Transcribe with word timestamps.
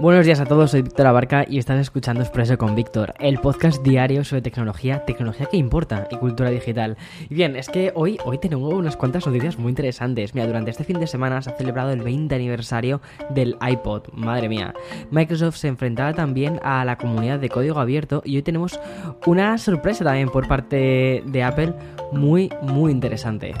Buenos 0.00 0.24
días 0.24 0.38
a 0.38 0.46
todos, 0.46 0.70
soy 0.70 0.82
Víctor 0.82 1.08
Abarca 1.08 1.44
y 1.48 1.58
estás 1.58 1.80
escuchando 1.80 2.22
Expreso 2.22 2.56
con 2.56 2.76
Víctor, 2.76 3.14
el 3.18 3.40
podcast 3.40 3.82
diario 3.82 4.22
sobre 4.22 4.42
tecnología, 4.42 5.04
tecnología 5.04 5.46
que 5.46 5.56
importa 5.56 6.06
y 6.08 6.16
cultura 6.18 6.50
digital. 6.50 6.96
Y 7.28 7.34
bien, 7.34 7.56
es 7.56 7.68
que 7.68 7.90
hoy, 7.96 8.16
hoy 8.24 8.38
tenemos 8.38 8.72
unas 8.72 8.96
cuantas 8.96 9.26
noticias 9.26 9.58
muy 9.58 9.70
interesantes. 9.70 10.36
Mira, 10.36 10.46
durante 10.46 10.70
este 10.70 10.84
fin 10.84 11.00
de 11.00 11.08
semana 11.08 11.42
se 11.42 11.50
ha 11.50 11.56
celebrado 11.56 11.90
el 11.90 12.02
20 12.02 12.32
aniversario 12.32 13.00
del 13.30 13.56
iPod, 13.60 14.04
madre 14.12 14.48
mía. 14.48 14.72
Microsoft 15.10 15.56
se 15.56 15.66
enfrentaba 15.66 16.14
también 16.14 16.60
a 16.62 16.84
la 16.84 16.96
comunidad 16.96 17.40
de 17.40 17.48
código 17.48 17.80
abierto 17.80 18.22
y 18.24 18.36
hoy 18.36 18.42
tenemos 18.42 18.78
una 19.26 19.58
sorpresa 19.58 20.04
también 20.04 20.28
por 20.28 20.46
parte 20.46 21.24
de 21.26 21.42
Apple 21.42 21.74
muy, 22.12 22.50
muy 22.62 22.92
interesante. 22.92 23.52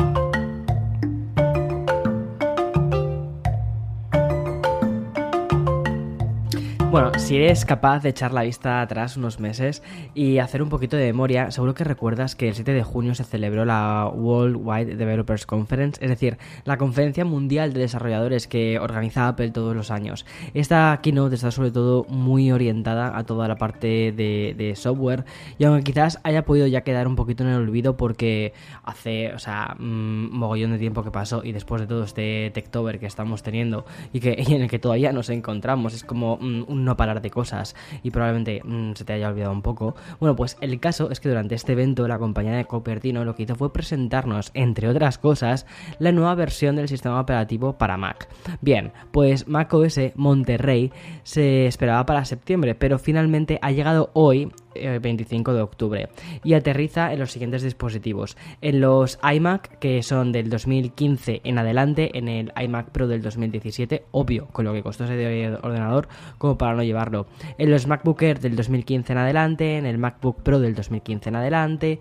Bueno, 6.90 7.12
si 7.18 7.36
eres 7.36 7.66
capaz 7.66 8.02
de 8.02 8.08
echar 8.08 8.32
la 8.32 8.44
vista 8.44 8.80
atrás 8.80 9.18
unos 9.18 9.40
meses 9.40 9.82
y 10.14 10.38
hacer 10.38 10.62
un 10.62 10.70
poquito 10.70 10.96
de 10.96 11.04
memoria, 11.04 11.50
seguro 11.50 11.74
que 11.74 11.84
recuerdas 11.84 12.34
que 12.34 12.48
el 12.48 12.54
7 12.54 12.72
de 12.72 12.82
junio 12.82 13.14
se 13.14 13.24
celebró 13.24 13.66
la 13.66 14.10
World 14.10 14.56
Wide 14.58 14.96
Developers 14.96 15.44
Conference, 15.44 16.02
es 16.02 16.08
decir, 16.08 16.38
la 16.64 16.78
conferencia 16.78 17.26
mundial 17.26 17.74
de 17.74 17.80
desarrolladores 17.80 18.48
que 18.48 18.78
organiza 18.78 19.28
Apple 19.28 19.50
todos 19.50 19.76
los 19.76 19.90
años. 19.90 20.24
Esta 20.54 20.98
keynote 21.02 21.34
está 21.34 21.50
sobre 21.50 21.72
todo 21.72 22.04
muy 22.08 22.52
orientada 22.52 23.18
a 23.18 23.24
toda 23.24 23.48
la 23.48 23.56
parte 23.56 24.10
de, 24.12 24.72
software 24.74 25.26
y 25.58 25.64
aunque 25.64 25.84
quizás 25.84 26.20
haya 26.22 26.46
podido 26.46 26.66
ya 26.66 26.80
quedar 26.82 27.06
un 27.06 27.16
poquito 27.16 27.42
en 27.42 27.50
el 27.50 27.56
olvido 27.56 27.98
porque 27.98 28.54
hace, 28.82 29.34
o 29.34 29.38
sea, 29.38 29.76
un 29.78 30.30
mm, 30.30 30.38
mogollón 30.38 30.70
de 30.70 30.78
tiempo 30.78 31.02
que 31.02 31.10
pasó 31.10 31.44
y 31.44 31.52
después 31.52 31.82
de 31.82 31.86
todo 31.86 32.04
este 32.04 32.50
Techtober 32.54 32.98
que 32.98 33.06
estamos 33.06 33.42
teniendo 33.42 33.84
y, 34.14 34.20
que, 34.20 34.32
en 34.48 34.62
el 34.62 34.70
que 34.70 34.78
todavía 34.78 35.12
nos 35.12 35.28
encontramos, 35.28 35.92
es 35.92 36.02
como 36.02 36.38
mm, 36.40 36.77
no 36.84 36.96
parar 36.96 37.20
de 37.22 37.30
cosas 37.30 37.74
y 38.02 38.10
probablemente 38.10 38.62
mm, 38.64 38.92
se 38.94 39.04
te 39.04 39.12
haya 39.12 39.28
olvidado 39.28 39.52
un 39.52 39.62
poco. 39.62 39.94
Bueno, 40.20 40.36
pues 40.36 40.56
el 40.60 40.78
caso 40.80 41.10
es 41.10 41.20
que 41.20 41.28
durante 41.28 41.54
este 41.54 41.72
evento 41.72 42.08
la 42.08 42.18
compañía 42.18 42.56
de 42.56 42.64
Copertino 42.64 43.24
lo 43.24 43.34
que 43.34 43.44
hizo 43.44 43.54
fue 43.54 43.72
presentarnos, 43.72 44.50
entre 44.54 44.88
otras 44.88 45.18
cosas, 45.18 45.66
la 45.98 46.12
nueva 46.12 46.34
versión 46.34 46.76
del 46.76 46.88
sistema 46.88 47.20
operativo 47.20 47.78
para 47.78 47.96
Mac. 47.96 48.28
Bien, 48.60 48.92
pues 49.10 49.48
Mac 49.48 49.72
OS 49.72 49.98
Monterrey 50.14 50.92
se 51.22 51.66
esperaba 51.66 52.06
para 52.06 52.24
septiembre, 52.24 52.74
pero 52.74 52.98
finalmente 52.98 53.58
ha 53.62 53.72
llegado 53.72 54.10
hoy 54.14 54.52
25 54.74 55.50
eh, 55.50 55.54
de 55.54 55.60
octubre 55.60 56.08
y 56.44 56.54
aterriza 56.54 57.12
en 57.12 57.18
los 57.18 57.32
siguientes 57.32 57.62
dispositivos. 57.62 58.36
En 58.60 58.80
los 58.80 59.18
iMac 59.22 59.78
que 59.78 60.02
son 60.02 60.32
del 60.32 60.50
2015 60.50 61.40
en 61.44 61.58
adelante, 61.58 62.16
en 62.16 62.28
el 62.28 62.52
iMac 62.60 62.90
Pro 62.90 63.08
del 63.08 63.22
2017, 63.22 64.04
obvio, 64.10 64.46
con 64.52 64.64
lo 64.64 64.72
que 64.72 64.82
costó 64.82 65.04
ese 65.04 65.56
ordenador 65.62 66.08
como 66.38 66.58
para 66.58 66.74
no 66.74 66.82
llevarlo. 66.82 67.26
En 67.58 67.70
los 67.70 67.86
MacBook 67.86 68.22
Air 68.22 68.40
del 68.40 68.56
2015 68.56 69.12
en 69.12 69.18
adelante, 69.18 69.76
en 69.76 69.86
el 69.86 69.98
MacBook 69.98 70.42
Pro 70.42 70.60
del 70.60 70.74
2015 70.74 71.28
en 71.28 71.36
adelante 71.36 72.00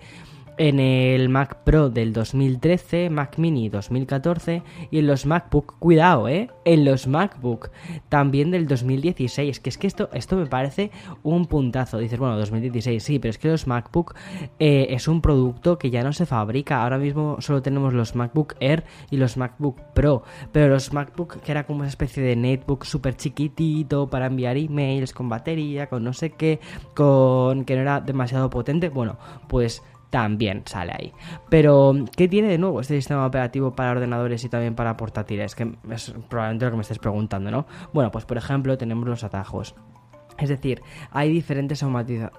en 0.57 0.79
el 0.79 1.29
Mac 1.29 1.63
Pro 1.63 1.89
del 1.89 2.13
2013, 2.13 3.09
Mac 3.09 3.37
Mini 3.37 3.69
2014 3.69 4.63
y 4.91 4.99
en 4.99 5.07
los 5.07 5.25
MacBook, 5.25 5.77
cuidado, 5.79 6.27
¿eh? 6.27 6.49
En 6.65 6.83
los 6.83 7.07
MacBook 7.07 7.69
también 8.09 8.51
del 8.51 8.67
2016, 8.67 9.59
que 9.59 9.69
es 9.69 9.77
que 9.77 9.87
esto, 9.87 10.09
esto 10.13 10.35
me 10.35 10.47
parece 10.47 10.91
un 11.23 11.45
puntazo. 11.45 11.99
Dices, 11.99 12.19
bueno, 12.19 12.37
2016 12.37 13.03
sí, 13.03 13.19
pero 13.19 13.29
es 13.29 13.37
que 13.37 13.49
los 13.49 13.67
MacBook 13.67 14.15
eh, 14.59 14.87
es 14.89 15.07
un 15.07 15.21
producto 15.21 15.77
que 15.77 15.89
ya 15.89 16.03
no 16.03 16.13
se 16.13 16.25
fabrica. 16.25 16.83
Ahora 16.83 16.97
mismo 16.97 17.37
solo 17.39 17.61
tenemos 17.61 17.93
los 17.93 18.15
MacBook 18.15 18.55
Air 18.59 18.83
y 19.11 19.17
los 19.17 19.37
MacBook 19.37 19.79
Pro, 19.93 20.23
pero 20.51 20.67
los 20.69 20.91
MacBook 20.91 21.41
que 21.41 21.51
era 21.51 21.65
como 21.65 21.79
una 21.79 21.87
especie 21.87 22.23
de 22.23 22.35
netbook 22.35 22.83
súper 22.85 23.15
chiquitito 23.15 24.09
para 24.09 24.27
enviar 24.27 24.57
emails 24.57 25.13
con 25.13 25.29
batería, 25.29 25.87
con 25.87 26.03
no 26.03 26.13
sé 26.13 26.31
qué, 26.31 26.59
con 26.95 27.65
que 27.65 27.75
no 27.75 27.81
era 27.81 28.01
demasiado 28.01 28.49
potente, 28.49 28.89
bueno, 28.89 29.17
pues 29.47 29.83
también 30.09 30.63
sale 30.65 30.93
ahí. 30.93 31.13
Pero, 31.49 31.93
¿qué 32.15 32.27
tiene 32.27 32.47
de 32.47 32.57
nuevo 32.57 32.81
este 32.81 32.95
sistema 32.95 33.25
operativo 33.25 33.75
para 33.75 33.91
ordenadores 33.91 34.43
y 34.43 34.49
también 34.49 34.75
para 34.75 34.97
portátiles? 34.97 35.55
Que 35.55 35.75
es 35.91 36.13
probablemente 36.29 36.65
lo 36.65 36.71
que 36.71 36.77
me 36.77 36.81
estés 36.81 36.99
preguntando, 36.99 37.51
¿no? 37.51 37.65
Bueno, 37.93 38.11
pues 38.11 38.25
por 38.25 38.37
ejemplo 38.37 38.77
tenemos 38.77 39.07
los 39.07 39.23
atajos. 39.23 39.75
Es 40.39 40.49
decir, 40.49 40.81
hay 41.11 41.31
diferentes 41.31 41.83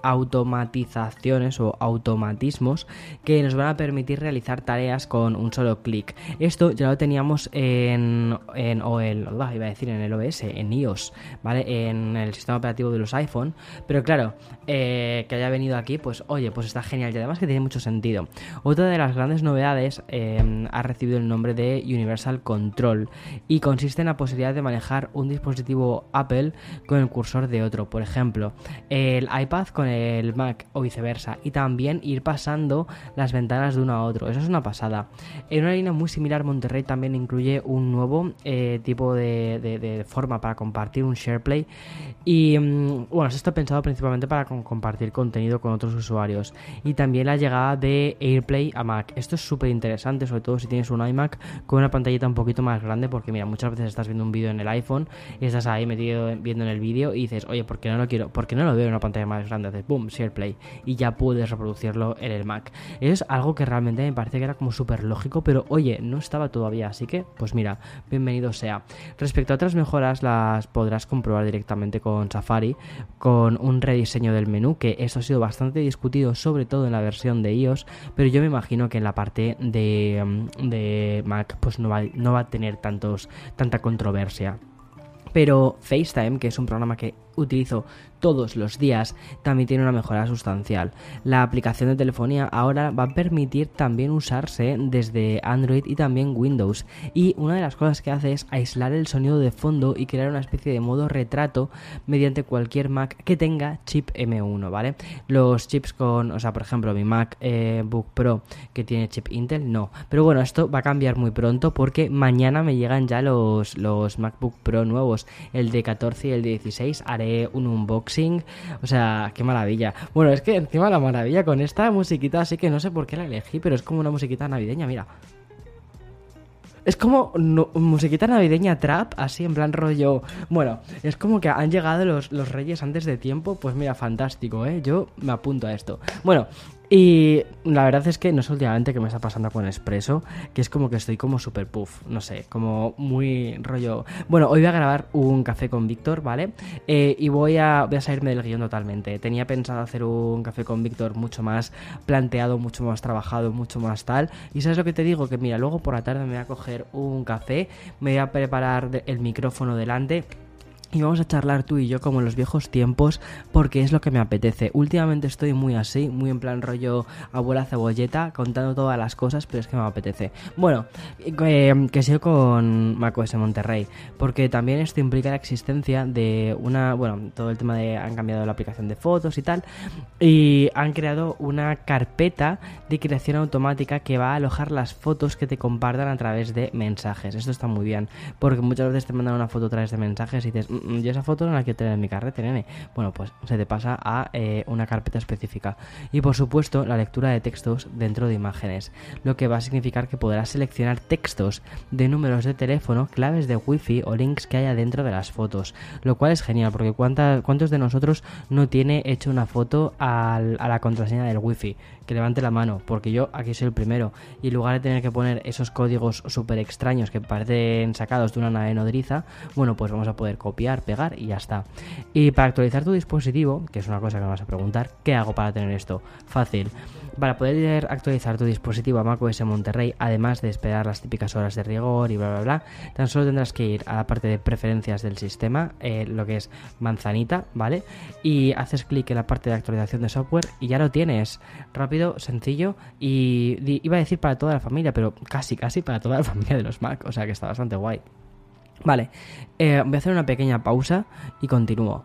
automatizaciones 0.02 1.60
o 1.60 1.76
automatismos 1.80 2.86
que 3.24 3.42
nos 3.42 3.54
van 3.54 3.68
a 3.68 3.76
permitir 3.76 4.20
realizar 4.20 4.60
tareas 4.60 5.06
con 5.06 5.34
un 5.34 5.52
solo 5.52 5.82
clic. 5.82 6.14
Esto 6.38 6.70
ya 6.70 6.88
lo 6.88 6.98
teníamos 6.98 7.48
en, 7.52 8.38
o 8.82 9.02
iba 9.02 9.48
a 9.48 9.68
decir 9.68 9.88
en 9.88 10.00
el 10.00 10.12
OS, 10.12 10.42
en 10.42 10.72
iOS, 10.72 11.12
¿vale? 11.42 11.88
En 11.88 12.16
el 12.16 12.34
sistema 12.34 12.58
operativo 12.58 12.90
de 12.90 12.98
los 12.98 13.14
iPhone. 13.14 13.54
Pero 13.86 14.02
claro, 14.02 14.34
eh, 14.66 15.26
que 15.28 15.34
haya 15.34 15.50
venido 15.50 15.76
aquí, 15.76 15.98
pues 15.98 16.24
oye, 16.28 16.50
pues 16.50 16.66
está 16.66 16.82
genial 16.82 17.12
y 17.12 17.18
además 17.18 17.38
que 17.38 17.46
tiene 17.46 17.60
mucho 17.60 17.80
sentido. 17.80 18.28
Otra 18.62 18.86
de 18.86 18.98
las 18.98 19.14
grandes 19.14 19.42
novedades 19.42 20.02
eh, 20.08 20.68
ha 20.70 20.82
recibido 20.82 21.18
el 21.18 21.28
nombre 21.28 21.54
de 21.54 21.82
Universal 21.84 22.42
Control 22.42 23.08
y 23.48 23.60
consiste 23.60 24.02
en 24.02 24.06
la 24.06 24.16
posibilidad 24.16 24.54
de 24.54 24.62
manejar 24.62 25.10
un 25.12 25.28
dispositivo 25.28 26.04
Apple 26.12 26.52
con 26.86 26.98
el 26.98 27.08
cursor 27.08 27.48
de 27.48 27.62
otro 27.62 27.87
por 27.88 28.02
ejemplo, 28.02 28.52
el 28.90 29.28
iPad 29.40 29.68
con 29.68 29.86
el 29.86 30.34
Mac 30.34 30.66
o 30.72 30.80
viceversa, 30.80 31.38
y 31.42 31.50
también 31.50 32.00
ir 32.02 32.22
pasando 32.22 32.86
las 33.16 33.32
ventanas 33.32 33.74
de 33.74 33.82
uno 33.82 33.94
a 33.94 34.04
otro. 34.04 34.28
Eso 34.28 34.40
es 34.40 34.48
una 34.48 34.62
pasada. 34.62 35.08
En 35.50 35.64
una 35.64 35.72
línea 35.72 35.92
muy 35.92 36.08
similar, 36.08 36.44
Monterrey 36.44 36.82
también 36.82 37.14
incluye 37.14 37.62
un 37.64 37.92
nuevo 37.92 38.32
eh, 38.44 38.80
tipo 38.82 39.14
de, 39.14 40.04
forma 40.06 40.40
para 40.40 40.54
compartir 40.54 41.04
un 41.04 41.14
SharePlay. 41.14 41.66
Y 42.24 42.58
mm, 42.58 43.06
bueno, 43.10 43.26
esto 43.28 43.36
está 43.36 43.54
pensado 43.54 43.82
principalmente 43.82 44.26
para 44.26 44.44
compartir 44.44 45.12
contenido 45.12 45.60
con 45.60 45.72
otros 45.72 45.94
usuarios. 45.94 46.54
Y 46.84 46.94
también 46.94 47.26
la 47.26 47.36
llegada 47.36 47.76
de 47.76 48.16
AirPlay 48.20 48.72
a 48.74 48.84
Mac. 48.84 49.12
Esto 49.16 49.34
es 49.34 49.40
súper 49.40 49.70
interesante, 49.70 50.26
sobre 50.26 50.40
todo 50.40 50.58
si 50.58 50.66
tienes 50.66 50.90
un 50.90 51.06
iMac 51.06 51.38
con 51.66 51.78
una 51.78 51.90
pantallita 51.90 52.26
un 52.26 52.34
poquito 52.34 52.62
más 52.62 52.82
grande, 52.82 53.08
porque 53.08 53.32
mira, 53.32 53.46
muchas 53.46 53.70
veces 53.70 53.86
estás 53.86 54.08
viendo 54.08 54.24
un 54.24 54.32
vídeo 54.32 54.50
en 54.50 54.60
el 54.60 54.68
iPhone 54.68 55.08
y 55.40 55.46
estás 55.46 55.66
ahí 55.66 55.86
metido 55.86 56.34
viendo 56.36 56.64
en 56.64 56.70
el 56.70 56.80
vídeo 56.80 57.14
y 57.14 57.22
dices, 57.22 57.46
oye, 57.46 57.64
¿por 57.64 57.77
qué 57.80 57.90
no 57.90 57.98
lo 57.98 58.08
quiero, 58.08 58.28
porque 58.30 58.56
no 58.56 58.64
lo 58.64 58.74
veo 58.74 58.84
en 58.84 58.90
una 58.90 59.00
pantalla 59.00 59.26
más 59.26 59.48
grande, 59.48 59.68
haces 59.68 59.86
boom, 59.86 60.08
SharePlay 60.08 60.56
y 60.84 60.96
ya 60.96 61.16
puedes 61.16 61.50
reproducirlo 61.50 62.16
en 62.20 62.32
el 62.32 62.44
Mac. 62.44 62.72
Es 63.00 63.24
algo 63.28 63.54
que 63.54 63.64
realmente 63.64 64.02
me 64.02 64.12
parece 64.12 64.38
que 64.38 64.44
era 64.44 64.54
como 64.54 64.72
súper 64.72 65.04
lógico, 65.04 65.42
pero 65.42 65.64
oye, 65.68 65.98
no 66.00 66.18
estaba 66.18 66.50
todavía, 66.50 66.88
así 66.88 67.06
que 67.06 67.24
pues 67.36 67.54
mira, 67.54 67.78
bienvenido 68.10 68.52
sea. 68.52 68.82
Respecto 69.18 69.52
a 69.52 69.56
otras 69.56 69.74
mejoras, 69.74 70.22
las 70.22 70.66
podrás 70.66 71.06
comprobar 71.06 71.44
directamente 71.44 72.00
con 72.00 72.30
Safari, 72.30 72.76
con 73.18 73.58
un 73.60 73.80
rediseño 73.80 74.32
del 74.32 74.46
menú, 74.46 74.78
que 74.78 74.96
eso 74.98 75.20
ha 75.20 75.22
sido 75.22 75.40
bastante 75.40 75.80
discutido, 75.80 76.34
sobre 76.34 76.66
todo 76.66 76.86
en 76.86 76.92
la 76.92 77.00
versión 77.00 77.42
de 77.42 77.54
iOS, 77.54 77.86
pero 78.14 78.28
yo 78.28 78.40
me 78.40 78.46
imagino 78.46 78.88
que 78.88 78.98
en 78.98 79.04
la 79.04 79.14
parte 79.14 79.56
de, 79.60 80.22
mm, 80.24 80.68
de 80.68 81.22
Mac 81.26 81.56
pues 81.60 81.78
no 81.78 81.88
va, 81.88 82.02
no 82.14 82.32
va 82.32 82.40
a 82.40 82.50
tener 82.50 82.76
tantos, 82.76 83.28
tanta 83.56 83.80
controversia. 83.80 84.58
Pero 85.32 85.76
FaceTime, 85.80 86.38
que 86.38 86.48
es 86.48 86.58
un 86.58 86.66
programa 86.66 86.96
que 86.96 87.14
utilizo 87.38 87.84
todos 88.20 88.56
los 88.56 88.78
días, 88.78 89.14
también 89.42 89.66
tiene 89.66 89.82
una 89.82 89.92
mejora 89.92 90.26
sustancial. 90.26 90.92
La 91.24 91.42
aplicación 91.42 91.88
de 91.88 91.96
telefonía 91.96 92.46
ahora 92.46 92.90
va 92.90 93.04
a 93.04 93.14
permitir 93.14 93.68
también 93.68 94.10
usarse 94.10 94.76
desde 94.78 95.40
Android 95.42 95.84
y 95.86 95.94
también 95.94 96.34
Windows. 96.36 96.84
Y 97.14 97.34
una 97.38 97.54
de 97.54 97.60
las 97.60 97.76
cosas 97.76 98.02
que 98.02 98.10
hace 98.10 98.32
es 98.32 98.46
aislar 98.50 98.92
el 98.92 99.06
sonido 99.06 99.38
de 99.38 99.50
fondo 99.50 99.94
y 99.96 100.06
crear 100.06 100.28
una 100.28 100.40
especie 100.40 100.72
de 100.72 100.80
modo 100.80 101.08
retrato 101.08 101.70
mediante 102.06 102.42
cualquier 102.42 102.88
Mac 102.88 103.16
que 103.24 103.36
tenga 103.36 103.80
chip 103.86 104.10
M1, 104.14 104.70
¿vale? 104.70 104.94
Los 105.28 105.68
chips 105.68 105.92
con, 105.92 106.30
o 106.30 106.40
sea, 106.40 106.52
por 106.52 106.62
ejemplo, 106.62 106.94
mi 106.94 107.04
Mac 107.04 107.36
eh, 107.40 107.82
Book 107.84 108.06
Pro 108.14 108.42
que 108.72 108.84
tiene 108.84 109.08
chip 109.08 109.30
Intel, 109.30 109.70
no. 109.70 109.90
Pero 110.08 110.24
bueno, 110.24 110.40
esto 110.40 110.70
va 110.70 110.80
a 110.80 110.82
cambiar 110.82 111.16
muy 111.16 111.30
pronto 111.30 111.72
porque 111.72 112.10
mañana 112.10 112.62
me 112.62 112.76
llegan 112.76 113.08
ya 113.08 113.22
los, 113.22 113.76
los 113.78 114.18
MacBook 114.18 114.54
Pro 114.62 114.84
nuevos, 114.84 115.26
el 115.52 115.70
de 115.70 115.82
14 115.82 116.28
y 116.28 116.30
el 116.32 116.42
de 116.42 116.48
16. 116.50 117.04
Haré 117.06 117.27
un 117.52 117.66
unboxing. 117.66 118.44
O 118.82 118.86
sea, 118.86 119.32
qué 119.34 119.44
maravilla. 119.44 119.94
Bueno, 120.14 120.32
es 120.32 120.42
que 120.42 120.56
encima 120.56 120.90
la 120.90 120.98
maravilla 120.98 121.44
con 121.44 121.60
esta 121.60 121.90
musiquita, 121.90 122.40
así 122.40 122.56
que 122.56 122.70
no 122.70 122.80
sé 122.80 122.90
por 122.90 123.06
qué 123.06 123.16
la 123.16 123.26
elegí, 123.26 123.60
pero 123.60 123.74
es 123.74 123.82
como 123.82 124.00
una 124.00 124.10
musiquita 124.10 124.48
navideña, 124.48 124.86
mira. 124.86 125.06
Es 126.84 126.96
como 126.96 127.32
musiquita 127.74 128.26
navideña 128.26 128.78
trap, 128.78 129.12
así 129.18 129.44
en 129.44 129.52
plan 129.52 129.74
rollo. 129.74 130.22
Bueno, 130.48 130.80
es 131.02 131.18
como 131.18 131.38
que 131.38 131.50
han 131.50 131.70
llegado 131.70 132.06
los, 132.06 132.32
los 132.32 132.50
reyes 132.50 132.82
antes 132.82 133.04
de 133.04 133.18
tiempo. 133.18 133.56
Pues 133.56 133.74
mira, 133.74 133.94
fantástico, 133.94 134.64
¿eh? 134.64 134.80
Yo 134.82 135.08
me 135.18 135.32
apunto 135.32 135.66
a 135.66 135.74
esto. 135.74 136.00
Bueno, 136.24 136.46
y 136.90 137.42
la 137.64 137.84
verdad 137.84 138.06
es 138.06 138.16
que 138.16 138.32
no 138.32 138.40
es 138.40 138.48
últimamente 138.48 138.94
que 138.94 139.00
me 139.00 139.08
está 139.08 139.18
pasando 139.18 139.50
con 139.50 139.66
Expreso, 139.66 140.22
que 140.54 140.62
es 140.62 140.70
como 140.70 140.88
que 140.88 140.96
estoy 140.96 141.16
como 141.16 141.38
super 141.38 141.66
puff, 141.66 142.02
no 142.08 142.20
sé, 142.20 142.46
como 142.48 142.94
muy 142.96 143.58
rollo. 143.62 144.06
Bueno, 144.28 144.48
hoy 144.48 144.60
voy 144.60 144.66
a 144.66 144.72
grabar 144.72 145.06
un 145.12 145.44
café 145.44 145.68
con 145.68 145.86
Víctor, 145.86 146.22
¿vale? 146.22 146.52
Eh, 146.86 147.14
y 147.18 147.28
voy 147.28 147.58
a, 147.58 147.84
voy 147.84 147.96
a 147.96 148.00
salirme 148.00 148.30
del 148.34 148.42
guion 148.42 148.60
totalmente. 148.60 149.18
Tenía 149.18 149.46
pensado 149.46 149.80
hacer 149.80 150.02
un 150.02 150.42
café 150.42 150.64
con 150.64 150.82
Víctor 150.82 151.14
mucho 151.14 151.42
más 151.42 151.72
planteado, 152.06 152.58
mucho 152.58 152.84
más 152.84 153.02
trabajado, 153.02 153.52
mucho 153.52 153.80
más 153.80 154.04
tal. 154.04 154.30
Y 154.54 154.62
sabes 154.62 154.78
lo 154.78 154.84
que 154.84 154.94
te 154.94 155.04
digo, 155.04 155.28
que 155.28 155.36
mira, 155.36 155.58
luego 155.58 155.80
por 155.80 155.94
la 155.94 156.02
tarde 156.02 156.20
me 156.20 156.28
voy 156.28 156.36
a 156.38 156.46
coger 156.46 156.86
un 156.92 157.24
café, 157.24 157.68
me 158.00 158.12
voy 158.12 158.18
a 158.18 158.32
preparar 158.32 159.02
el 159.04 159.18
micrófono 159.18 159.76
delante 159.76 160.24
y 160.92 161.02
vamos 161.02 161.20
a 161.20 161.26
charlar 161.26 161.64
tú 161.64 161.78
y 161.78 161.86
yo 161.86 162.00
como 162.00 162.20
en 162.20 162.24
los 162.24 162.34
viejos 162.34 162.70
tiempos 162.70 163.20
porque 163.52 163.82
es 163.82 163.92
lo 163.92 164.00
que 164.00 164.10
me 164.10 164.18
apetece. 164.18 164.70
Últimamente 164.72 165.26
estoy 165.26 165.52
muy 165.52 165.74
así, 165.74 166.08
muy 166.08 166.30
en 166.30 166.40
plan 166.40 166.62
rollo 166.62 167.04
abuela 167.32 167.64
cebolleta, 167.64 168.32
contando 168.34 168.74
todas 168.74 168.98
las 168.98 169.14
cosas, 169.14 169.46
pero 169.46 169.60
es 169.60 169.66
que 169.66 169.76
me 169.76 169.82
apetece. 169.82 170.32
Bueno, 170.56 170.86
eh, 171.18 171.88
que 171.92 172.02
sigo 172.02 172.20
con 172.20 172.98
macOS 172.98 173.34
Monterrey, 173.34 173.86
porque 174.16 174.48
también 174.48 174.80
esto 174.80 175.00
implica 175.00 175.30
la 175.30 175.36
existencia 175.36 176.06
de 176.06 176.56
una, 176.58 176.94
bueno, 176.94 177.30
todo 177.34 177.50
el 177.50 177.58
tema 177.58 177.76
de 177.76 177.96
han 177.96 178.14
cambiado 178.14 178.44
la 178.46 178.52
aplicación 178.52 178.88
de 178.88 178.96
fotos 178.96 179.36
y 179.38 179.42
tal, 179.42 179.64
y 180.18 180.70
han 180.74 180.92
creado 180.92 181.36
una 181.38 181.76
carpeta 181.76 182.58
de 182.88 182.98
creación 182.98 183.36
automática 183.36 184.00
que 184.00 184.18
va 184.18 184.32
a 184.32 184.36
alojar 184.36 184.72
las 184.72 184.94
fotos 184.94 185.36
que 185.36 185.46
te 185.46 185.58
compartan 185.58 186.08
a 186.08 186.16
través 186.16 186.54
de 186.54 186.70
mensajes. 186.72 187.34
Esto 187.34 187.50
está 187.50 187.66
muy 187.66 187.84
bien, 187.84 188.08
porque 188.38 188.62
muchas 188.62 188.88
veces 188.88 189.06
te 189.06 189.12
mandan 189.12 189.34
una 189.34 189.48
foto 189.48 189.66
a 189.66 189.70
través 189.70 189.90
de 189.90 189.98
mensajes 189.98 190.44
y 190.44 190.50
dices, 190.50 190.68
Mm, 190.84 191.00
yo 191.00 191.10
esa 191.10 191.22
foto 191.22 191.46
no 191.46 191.52
la 191.52 191.64
quiero 191.64 191.76
tener 191.76 191.92
en 191.94 192.00
mi 192.00 192.08
carrete, 192.08 192.42
nene. 192.42 192.64
Bueno, 192.94 193.12
pues 193.12 193.32
se 193.44 193.56
te 193.56 193.66
pasa 193.66 193.98
a 194.00 194.30
eh, 194.32 194.64
una 194.66 194.86
carpeta 194.86 195.18
específica. 195.18 195.76
Y 196.12 196.20
por 196.20 196.34
supuesto, 196.34 196.84
la 196.84 196.96
lectura 196.96 197.30
de 197.30 197.40
textos 197.40 197.88
dentro 197.94 198.28
de 198.28 198.34
imágenes, 198.34 198.92
lo 199.24 199.36
que 199.36 199.48
va 199.48 199.56
a 199.56 199.60
significar 199.60 200.08
que 200.08 200.16
podrás 200.16 200.50
seleccionar 200.50 201.00
textos 201.00 201.62
de 201.90 202.08
números 202.08 202.44
de 202.44 202.54
teléfono, 202.54 203.08
claves 203.10 203.48
de 203.48 203.56
wifi 203.56 204.02
o 204.04 204.16
links 204.16 204.46
que 204.46 204.56
haya 204.56 204.74
dentro 204.74 205.04
de 205.04 205.10
las 205.10 205.32
fotos, 205.32 205.74
lo 206.02 206.16
cual 206.16 206.32
es 206.32 206.42
genial, 206.42 206.72
porque 206.72 206.92
¿cuántos 206.92 207.70
de 207.70 207.78
nosotros 207.78 208.24
no 208.50 208.68
tiene 208.68 209.02
hecho 209.04 209.30
una 209.30 209.46
foto 209.46 209.94
a 209.98 210.40
la 210.40 210.80
contraseña 210.80 211.24
del 211.24 211.38
wifi? 211.38 211.76
Que 212.08 212.14
levante 212.14 212.40
la 212.40 212.50
mano, 212.50 212.80
porque 212.86 213.12
yo 213.12 213.28
aquí 213.34 213.52
soy 213.52 213.66
el 213.66 213.74
primero. 213.74 214.14
Y 214.40 214.48
en 214.48 214.54
lugar 214.54 214.72
de 214.72 214.80
tener 214.80 215.02
que 215.02 215.12
poner 215.12 215.42
esos 215.44 215.70
códigos 215.70 216.22
súper 216.26 216.56
extraños 216.58 217.10
que 217.10 217.20
parecen 217.20 217.94
sacados 217.94 218.32
de 218.32 218.40
una 218.40 218.48
nave 218.48 218.72
nodriza, 218.72 219.26
bueno, 219.54 219.76
pues 219.76 219.92
vamos 219.92 220.08
a 220.08 220.16
poder 220.16 220.38
copiar 220.38 220.80
pegar 220.80 221.18
y 221.18 221.26
ya 221.26 221.36
está. 221.36 221.64
Y 222.14 222.30
para 222.30 222.48
actualizar 222.48 222.82
tu 222.82 222.92
dispositivo, 222.92 223.66
que 223.70 223.80
es 223.80 223.88
una 223.88 224.00
cosa 224.00 224.16
que 224.16 224.24
me 224.24 224.30
vas 224.30 224.40
a 224.40 224.46
preguntar, 224.46 224.92
¿qué 225.04 225.14
hago 225.14 225.34
para 225.34 225.52
tener 225.52 225.70
esto? 225.72 226.00
Fácil. 226.26 226.70
Para 227.18 227.36
poder 227.36 227.88
actualizar 227.90 228.38
tu 228.38 228.44
dispositivo 228.44 229.00
a 229.00 229.04
macOS 229.04 229.40
Monterrey, 229.42 229.92
además 229.98 230.40
de 230.40 230.50
esperar 230.50 230.86
las 230.86 231.00
típicas 231.00 231.34
horas 231.34 231.56
de 231.56 231.64
rigor 231.64 232.12
y 232.12 232.16
bla 232.16 232.30
bla 232.30 232.40
bla, 232.40 232.62
tan 232.94 233.08
solo 233.08 233.26
tendrás 233.26 233.52
que 233.52 233.66
ir 233.66 233.82
a 233.86 233.96
la 233.96 234.06
parte 234.06 234.28
de 234.28 234.38
preferencias 234.38 235.02
del 235.02 235.18
sistema, 235.18 235.72
eh, 235.80 236.06
lo 236.06 236.24
que 236.26 236.36
es 236.36 236.48
manzanita, 236.78 237.46
¿vale? 237.54 237.82
Y 238.22 238.52
haces 238.52 238.84
clic 238.84 239.10
en 239.10 239.16
la 239.16 239.26
parte 239.26 239.50
de 239.50 239.56
actualización 239.56 240.02
de 240.02 240.08
software 240.08 240.46
y 240.60 240.68
ya 240.68 240.78
lo 240.78 240.92
tienes. 240.92 241.40
Rápido, 241.74 241.97
sencillo 242.18 242.76
y 242.98 243.58
iba 243.82 243.96
a 243.96 244.00
decir 244.00 244.18
para 244.18 244.38
toda 244.38 244.54
la 244.54 244.60
familia, 244.60 244.92
pero 244.92 245.14
casi, 245.14 245.56
casi 245.56 245.82
para 245.82 246.00
toda 246.00 246.18
la 246.18 246.24
familia 246.32 246.56
de 246.56 246.62
los 246.62 246.82
Mac, 246.82 247.04
o 247.06 247.12
sea 247.12 247.26
que 247.26 247.32
está 247.32 247.46
bastante 247.46 247.76
guay. 247.76 248.00
Vale, 248.84 249.10
eh, 249.58 249.82
voy 249.84 249.94
a 249.96 249.98
hacer 249.98 250.12
una 250.12 250.26
pequeña 250.26 250.62
pausa 250.62 251.06
y 251.40 251.48
continúo. 251.48 252.04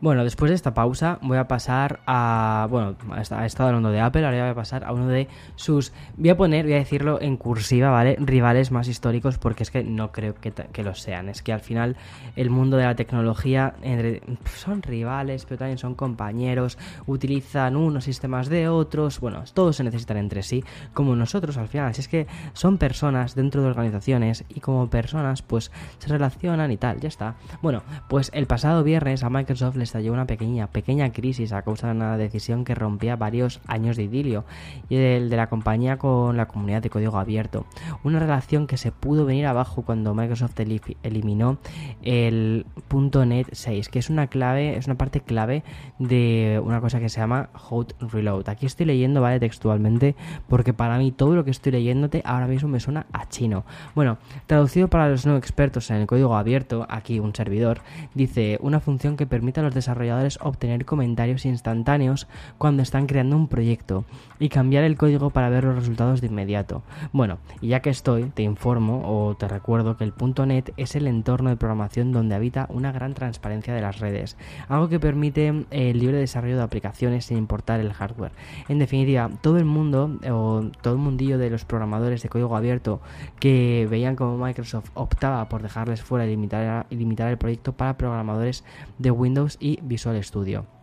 Bueno, 0.00 0.22
después 0.22 0.50
de 0.50 0.54
esta 0.54 0.74
pausa 0.74 1.18
voy 1.22 1.38
a 1.38 1.48
pasar 1.48 1.98
a... 2.06 2.68
Bueno, 2.70 2.94
he 3.16 3.20
estado 3.20 3.68
hablando 3.68 3.90
de 3.90 3.98
Apple, 3.98 4.24
ahora 4.24 4.42
voy 4.42 4.50
a 4.50 4.54
pasar 4.54 4.84
a 4.84 4.92
uno 4.92 5.08
de 5.08 5.26
sus... 5.56 5.92
Voy 6.16 6.30
a 6.30 6.36
poner, 6.36 6.66
voy 6.66 6.74
a 6.74 6.78
decirlo 6.78 7.20
en 7.20 7.36
cursiva, 7.36 7.90
¿vale? 7.90 8.16
Rivales 8.20 8.70
más 8.70 8.86
históricos 8.86 9.38
porque 9.38 9.64
es 9.64 9.72
que 9.72 9.82
no 9.82 10.12
creo 10.12 10.36
que, 10.36 10.52
que 10.52 10.84
lo 10.84 10.94
sean. 10.94 11.28
Es 11.28 11.42
que 11.42 11.52
al 11.52 11.58
final 11.58 11.96
el 12.36 12.48
mundo 12.48 12.76
de 12.76 12.84
la 12.84 12.94
tecnología 12.94 13.74
son 14.54 14.82
rivales, 14.82 15.44
pero 15.46 15.58
también 15.58 15.78
son 15.78 15.96
compañeros, 15.96 16.78
utilizan 17.06 17.74
unos 17.74 18.04
sistemas 18.04 18.48
de 18.48 18.68
otros, 18.68 19.18
bueno, 19.18 19.42
todos 19.52 19.74
se 19.74 19.82
necesitan 19.82 20.16
entre 20.18 20.44
sí, 20.44 20.62
como 20.94 21.16
nosotros 21.16 21.56
al 21.56 21.66
final. 21.66 21.88
Así 21.88 22.02
es 22.02 22.08
que 22.08 22.28
son 22.52 22.78
personas 22.78 23.34
dentro 23.34 23.62
de 23.62 23.68
organizaciones 23.68 24.44
y 24.48 24.60
como 24.60 24.88
personas 24.88 25.42
pues 25.42 25.72
se 25.98 26.08
relacionan 26.08 26.70
y 26.70 26.76
tal, 26.76 27.00
ya 27.00 27.08
está. 27.08 27.34
Bueno, 27.62 27.82
pues 28.08 28.30
el 28.32 28.46
pasado 28.46 28.84
viernes 28.84 29.24
a 29.24 29.30
Microsoft 29.30 29.74
les 29.74 29.87
estalló 29.88 30.12
una 30.12 30.26
pequeña, 30.26 30.66
pequeña 30.68 31.10
crisis 31.12 31.52
a 31.52 31.62
causa 31.62 31.88
de 31.88 31.94
una 31.94 32.16
decisión 32.16 32.64
que 32.64 32.74
rompía 32.74 33.16
varios 33.16 33.60
años 33.66 33.96
de 33.96 34.04
idilio 34.04 34.44
y 34.88 34.96
el 34.96 35.30
de 35.30 35.36
la 35.36 35.48
compañía 35.48 35.96
con 35.96 36.36
la 36.36 36.46
comunidad 36.46 36.82
de 36.82 36.90
código 36.90 37.18
abierto. 37.18 37.66
Una 38.04 38.18
relación 38.18 38.66
que 38.66 38.76
se 38.76 38.92
pudo 38.92 39.24
venir 39.24 39.46
abajo 39.46 39.82
cuando 39.82 40.14
Microsoft 40.14 40.60
eliminó 41.02 41.58
el 42.02 42.66
.NET 42.90 43.48
6, 43.50 43.88
que 43.88 43.98
es 43.98 44.10
una 44.10 44.26
clave, 44.26 44.76
es 44.76 44.86
una 44.86 44.96
parte 44.96 45.20
clave 45.20 45.64
de 45.98 46.60
una 46.62 46.80
cosa 46.80 47.00
que 47.00 47.08
se 47.08 47.20
llama 47.20 47.48
Hot 47.54 47.94
Reload. 48.12 48.48
Aquí 48.48 48.66
estoy 48.66 48.86
leyendo, 48.86 49.20
vale, 49.20 49.40
textualmente, 49.40 50.14
porque 50.48 50.74
para 50.74 50.98
mí 50.98 51.12
todo 51.12 51.34
lo 51.34 51.44
que 51.44 51.50
estoy 51.50 51.72
leyéndote 51.72 52.22
ahora 52.24 52.46
mismo 52.46 52.68
me 52.68 52.80
suena 52.80 53.06
a 53.12 53.28
chino. 53.28 53.64
Bueno, 53.94 54.18
traducido 54.46 54.88
para 54.88 55.08
los 55.08 55.26
no 55.26 55.36
expertos 55.36 55.90
en 55.90 55.96
el 55.96 56.06
código 56.06 56.36
abierto, 56.36 56.86
aquí 56.90 57.18
un 57.18 57.34
servidor, 57.34 57.80
dice 58.14 58.58
una 58.60 58.80
función 58.80 59.16
que 59.16 59.26
permite 59.26 59.60
a 59.60 59.62
los 59.62 59.74
desarrolladores 59.78 60.38
obtener 60.42 60.84
comentarios 60.84 61.46
instantáneos 61.46 62.26
cuando 62.58 62.82
están 62.82 63.06
creando 63.06 63.36
un 63.36 63.48
proyecto 63.48 64.04
y 64.38 64.48
cambiar 64.48 64.84
el 64.84 64.96
código 64.96 65.30
para 65.30 65.48
ver 65.48 65.64
los 65.64 65.76
resultados 65.76 66.20
de 66.20 66.28
inmediato. 66.28 66.82
Bueno, 67.12 67.38
y 67.60 67.68
ya 67.68 67.80
que 67.80 67.90
estoy, 67.90 68.24
te 68.24 68.42
informo 68.42 69.02
o 69.04 69.36
te 69.36 69.48
recuerdo 69.48 69.96
que 69.96 70.04
el 70.04 70.12
.NET 70.46 70.72
es 70.76 70.94
el 70.94 71.06
entorno 71.06 71.50
de 71.50 71.56
programación 71.56 72.12
donde 72.12 72.34
habita 72.34 72.66
una 72.70 72.92
gran 72.92 73.14
transparencia 73.14 73.74
de 73.74 73.80
las 73.80 73.98
redes, 73.98 74.36
algo 74.68 74.88
que 74.88 75.00
permite 75.00 75.66
el 75.70 75.98
libre 75.98 76.18
desarrollo 76.18 76.56
de 76.56 76.62
aplicaciones 76.62 77.26
sin 77.26 77.38
importar 77.38 77.80
el 77.80 77.92
hardware. 77.92 78.32
En 78.68 78.78
definitiva, 78.78 79.30
todo 79.40 79.58
el 79.58 79.64
mundo 79.64 80.18
o 80.30 80.64
todo 80.82 80.94
el 80.94 81.00
mundillo 81.00 81.38
de 81.38 81.50
los 81.50 81.64
programadores 81.64 82.22
de 82.22 82.28
código 82.28 82.56
abierto 82.56 83.00
que 83.40 83.86
veían 83.90 84.16
como 84.16 84.44
Microsoft 84.44 84.90
optaba 84.94 85.48
por 85.48 85.62
dejarles 85.62 86.02
fuera 86.02 86.26
y 86.26 86.30
limitar, 86.30 86.86
y 86.90 86.96
limitar 86.96 87.28
el 87.28 87.38
proyecto 87.38 87.72
para 87.72 87.96
programadores 87.96 88.64
de 88.98 89.10
Windows 89.10 89.56
y 89.60 89.67
Visual 89.82 90.22
Studio. 90.22 90.77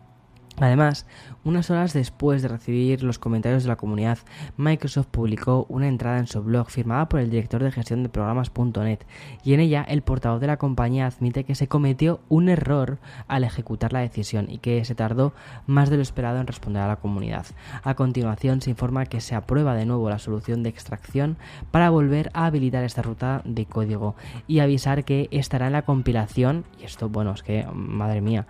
Además, 0.58 1.06
unas 1.44 1.70
horas 1.70 1.92
después 1.92 2.40
de 2.40 2.48
recibir 2.48 3.02
los 3.02 3.18
comentarios 3.18 3.64
de 3.64 3.68
la 3.68 3.76
comunidad, 3.76 4.18
Microsoft 4.56 5.08
publicó 5.08 5.66
una 5.68 5.86
entrada 5.86 6.18
en 6.18 6.26
su 6.26 6.42
blog 6.42 6.70
firmada 6.70 7.08
por 7.08 7.20
el 7.20 7.30
director 7.30 7.62
de 7.62 7.70
gestión 7.70 8.02
de 8.02 8.08
programas.net 8.08 9.00
y 9.44 9.52
en 9.52 9.60
ella 9.60 9.84
el 9.86 10.02
portavoz 10.02 10.40
de 10.40 10.46
la 10.46 10.56
compañía 10.56 11.06
admite 11.06 11.44
que 11.44 11.54
se 11.54 11.68
cometió 11.68 12.20
un 12.28 12.48
error 12.48 12.98
al 13.28 13.44
ejecutar 13.44 13.92
la 13.92 14.00
decisión 14.00 14.46
y 14.48 14.58
que 14.58 14.82
se 14.86 14.94
tardó 14.94 15.34
más 15.66 15.90
de 15.90 15.96
lo 15.96 16.02
esperado 16.02 16.40
en 16.40 16.46
responder 16.46 16.82
a 16.82 16.88
la 16.88 16.96
comunidad. 16.96 17.44
A 17.82 17.94
continuación 17.94 18.62
se 18.62 18.70
informa 18.70 19.06
que 19.06 19.20
se 19.20 19.34
aprueba 19.34 19.74
de 19.74 19.84
nuevo 19.84 20.08
la 20.08 20.18
solución 20.18 20.62
de 20.62 20.70
extracción 20.70 21.36
para 21.70 21.90
volver 21.90 22.30
a 22.32 22.46
habilitar 22.46 22.82
esta 22.82 23.02
ruta 23.02 23.42
de 23.44 23.66
código 23.66 24.16
y 24.46 24.60
avisar 24.60 25.04
que 25.04 25.28
estará 25.30 25.66
en 25.66 25.74
la 25.74 25.82
compilación, 25.82 26.64
y 26.80 26.84
esto 26.84 27.10
bueno 27.10 27.32
es 27.32 27.42
que 27.42 27.66
madre 27.74 28.22
mía, 28.22 28.46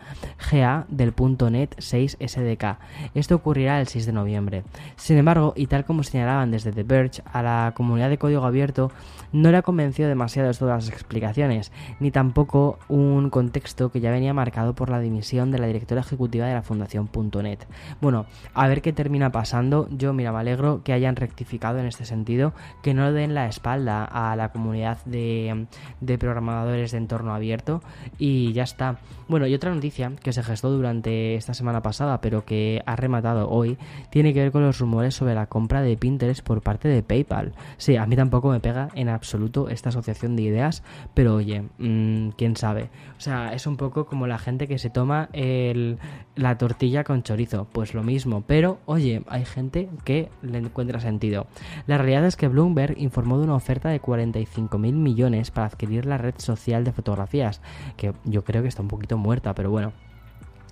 GA 0.50 0.86
del 0.88 1.12
.NET 1.50 1.74
6 1.78 1.95
6 1.96 2.18
SDK. 2.20 2.76
Esto 3.14 3.36
ocurrirá 3.36 3.80
el 3.80 3.88
6 3.88 4.04
de 4.04 4.12
noviembre. 4.12 4.64
Sin 4.96 5.16
embargo, 5.16 5.54
y 5.56 5.66
tal 5.66 5.86
como 5.86 6.02
señalaban 6.02 6.50
desde 6.50 6.72
The 6.72 6.82
Verge, 6.82 7.22
a 7.32 7.42
la 7.42 7.72
comunidad 7.74 8.10
de 8.10 8.18
código 8.18 8.44
abierto 8.44 8.90
no 9.32 9.50
le 9.50 9.56
ha 9.56 9.62
convencido 9.62 10.08
demasiado 10.08 10.52
todas 10.52 10.84
las 10.84 10.92
explicaciones, 10.92 11.72
ni 11.98 12.10
tampoco 12.10 12.78
un 12.88 13.30
contexto 13.30 13.90
que 13.90 14.00
ya 14.00 14.10
venía 14.10 14.34
marcado 14.34 14.74
por 14.74 14.90
la 14.90 15.00
dimisión 15.00 15.50
de 15.50 15.58
la 15.58 15.66
directora 15.66 16.02
ejecutiva 16.02 16.46
de 16.46 16.54
la 16.54 16.62
Fundación.net. 16.62 17.60
Bueno, 18.02 18.26
a 18.52 18.68
ver 18.68 18.82
qué 18.82 18.92
termina 18.92 19.32
pasando. 19.32 19.88
Yo, 19.90 20.12
mira, 20.12 20.32
me 20.32 20.38
alegro 20.38 20.82
que 20.82 20.92
hayan 20.92 21.16
rectificado 21.16 21.78
en 21.78 21.86
este 21.86 22.04
sentido, 22.04 22.52
que 22.82 22.92
no 22.92 23.12
den 23.12 23.34
la 23.34 23.46
espalda 23.46 24.04
a 24.04 24.36
la 24.36 24.52
comunidad 24.52 25.02
de, 25.06 25.66
de 26.00 26.18
programadores 26.18 26.92
de 26.92 26.98
entorno 26.98 27.34
abierto 27.34 27.82
y 28.18 28.52
ya 28.52 28.64
está. 28.64 28.98
Bueno, 29.28 29.46
y 29.46 29.54
otra 29.54 29.74
noticia 29.74 30.12
que 30.22 30.32
se 30.32 30.42
gestó 30.42 30.70
durante 30.70 31.34
esta 31.36 31.54
semana 31.54 31.82
pasada, 31.86 32.20
pero 32.20 32.44
que 32.44 32.82
ha 32.84 32.96
rematado 32.96 33.48
hoy, 33.48 33.78
tiene 34.10 34.34
que 34.34 34.40
ver 34.40 34.50
con 34.50 34.62
los 34.62 34.80
rumores 34.80 35.14
sobre 35.14 35.34
la 35.36 35.46
compra 35.46 35.82
de 35.82 35.96
Pinterest 35.96 36.44
por 36.44 36.60
parte 36.60 36.88
de 36.88 37.04
PayPal. 37.04 37.52
Sí, 37.76 37.96
a 37.96 38.06
mí 38.06 38.16
tampoco 38.16 38.50
me 38.50 38.58
pega 38.58 38.88
en 38.94 39.08
absoluto 39.08 39.68
esta 39.68 39.90
asociación 39.90 40.34
de 40.34 40.42
ideas, 40.42 40.82
pero 41.14 41.36
oye, 41.36 41.62
mmm, 41.78 42.30
quién 42.30 42.56
sabe. 42.56 42.90
O 43.16 43.20
sea, 43.20 43.52
es 43.52 43.68
un 43.68 43.76
poco 43.76 44.06
como 44.06 44.26
la 44.26 44.38
gente 44.38 44.66
que 44.66 44.78
se 44.78 44.90
toma 44.90 45.28
el, 45.32 45.98
la 46.34 46.58
tortilla 46.58 47.04
con 47.04 47.22
chorizo, 47.22 47.68
pues 47.70 47.94
lo 47.94 48.02
mismo, 48.02 48.42
pero 48.44 48.78
oye, 48.86 49.22
hay 49.28 49.44
gente 49.44 49.88
que 50.04 50.28
le 50.42 50.58
encuentra 50.58 50.98
sentido. 50.98 51.46
La 51.86 51.98
realidad 51.98 52.26
es 52.26 52.34
que 52.34 52.48
Bloomberg 52.48 52.98
informó 52.98 53.38
de 53.38 53.44
una 53.44 53.54
oferta 53.54 53.90
de 53.90 54.00
45 54.00 54.76
mil 54.78 54.96
millones 54.96 55.52
para 55.52 55.68
adquirir 55.68 56.04
la 56.04 56.18
red 56.18 56.34
social 56.38 56.82
de 56.82 56.92
fotografías, 56.92 57.60
que 57.96 58.12
yo 58.24 58.42
creo 58.42 58.62
que 58.62 58.68
está 58.68 58.82
un 58.82 58.88
poquito 58.88 59.16
muerta, 59.18 59.54
pero 59.54 59.70
bueno. 59.70 59.92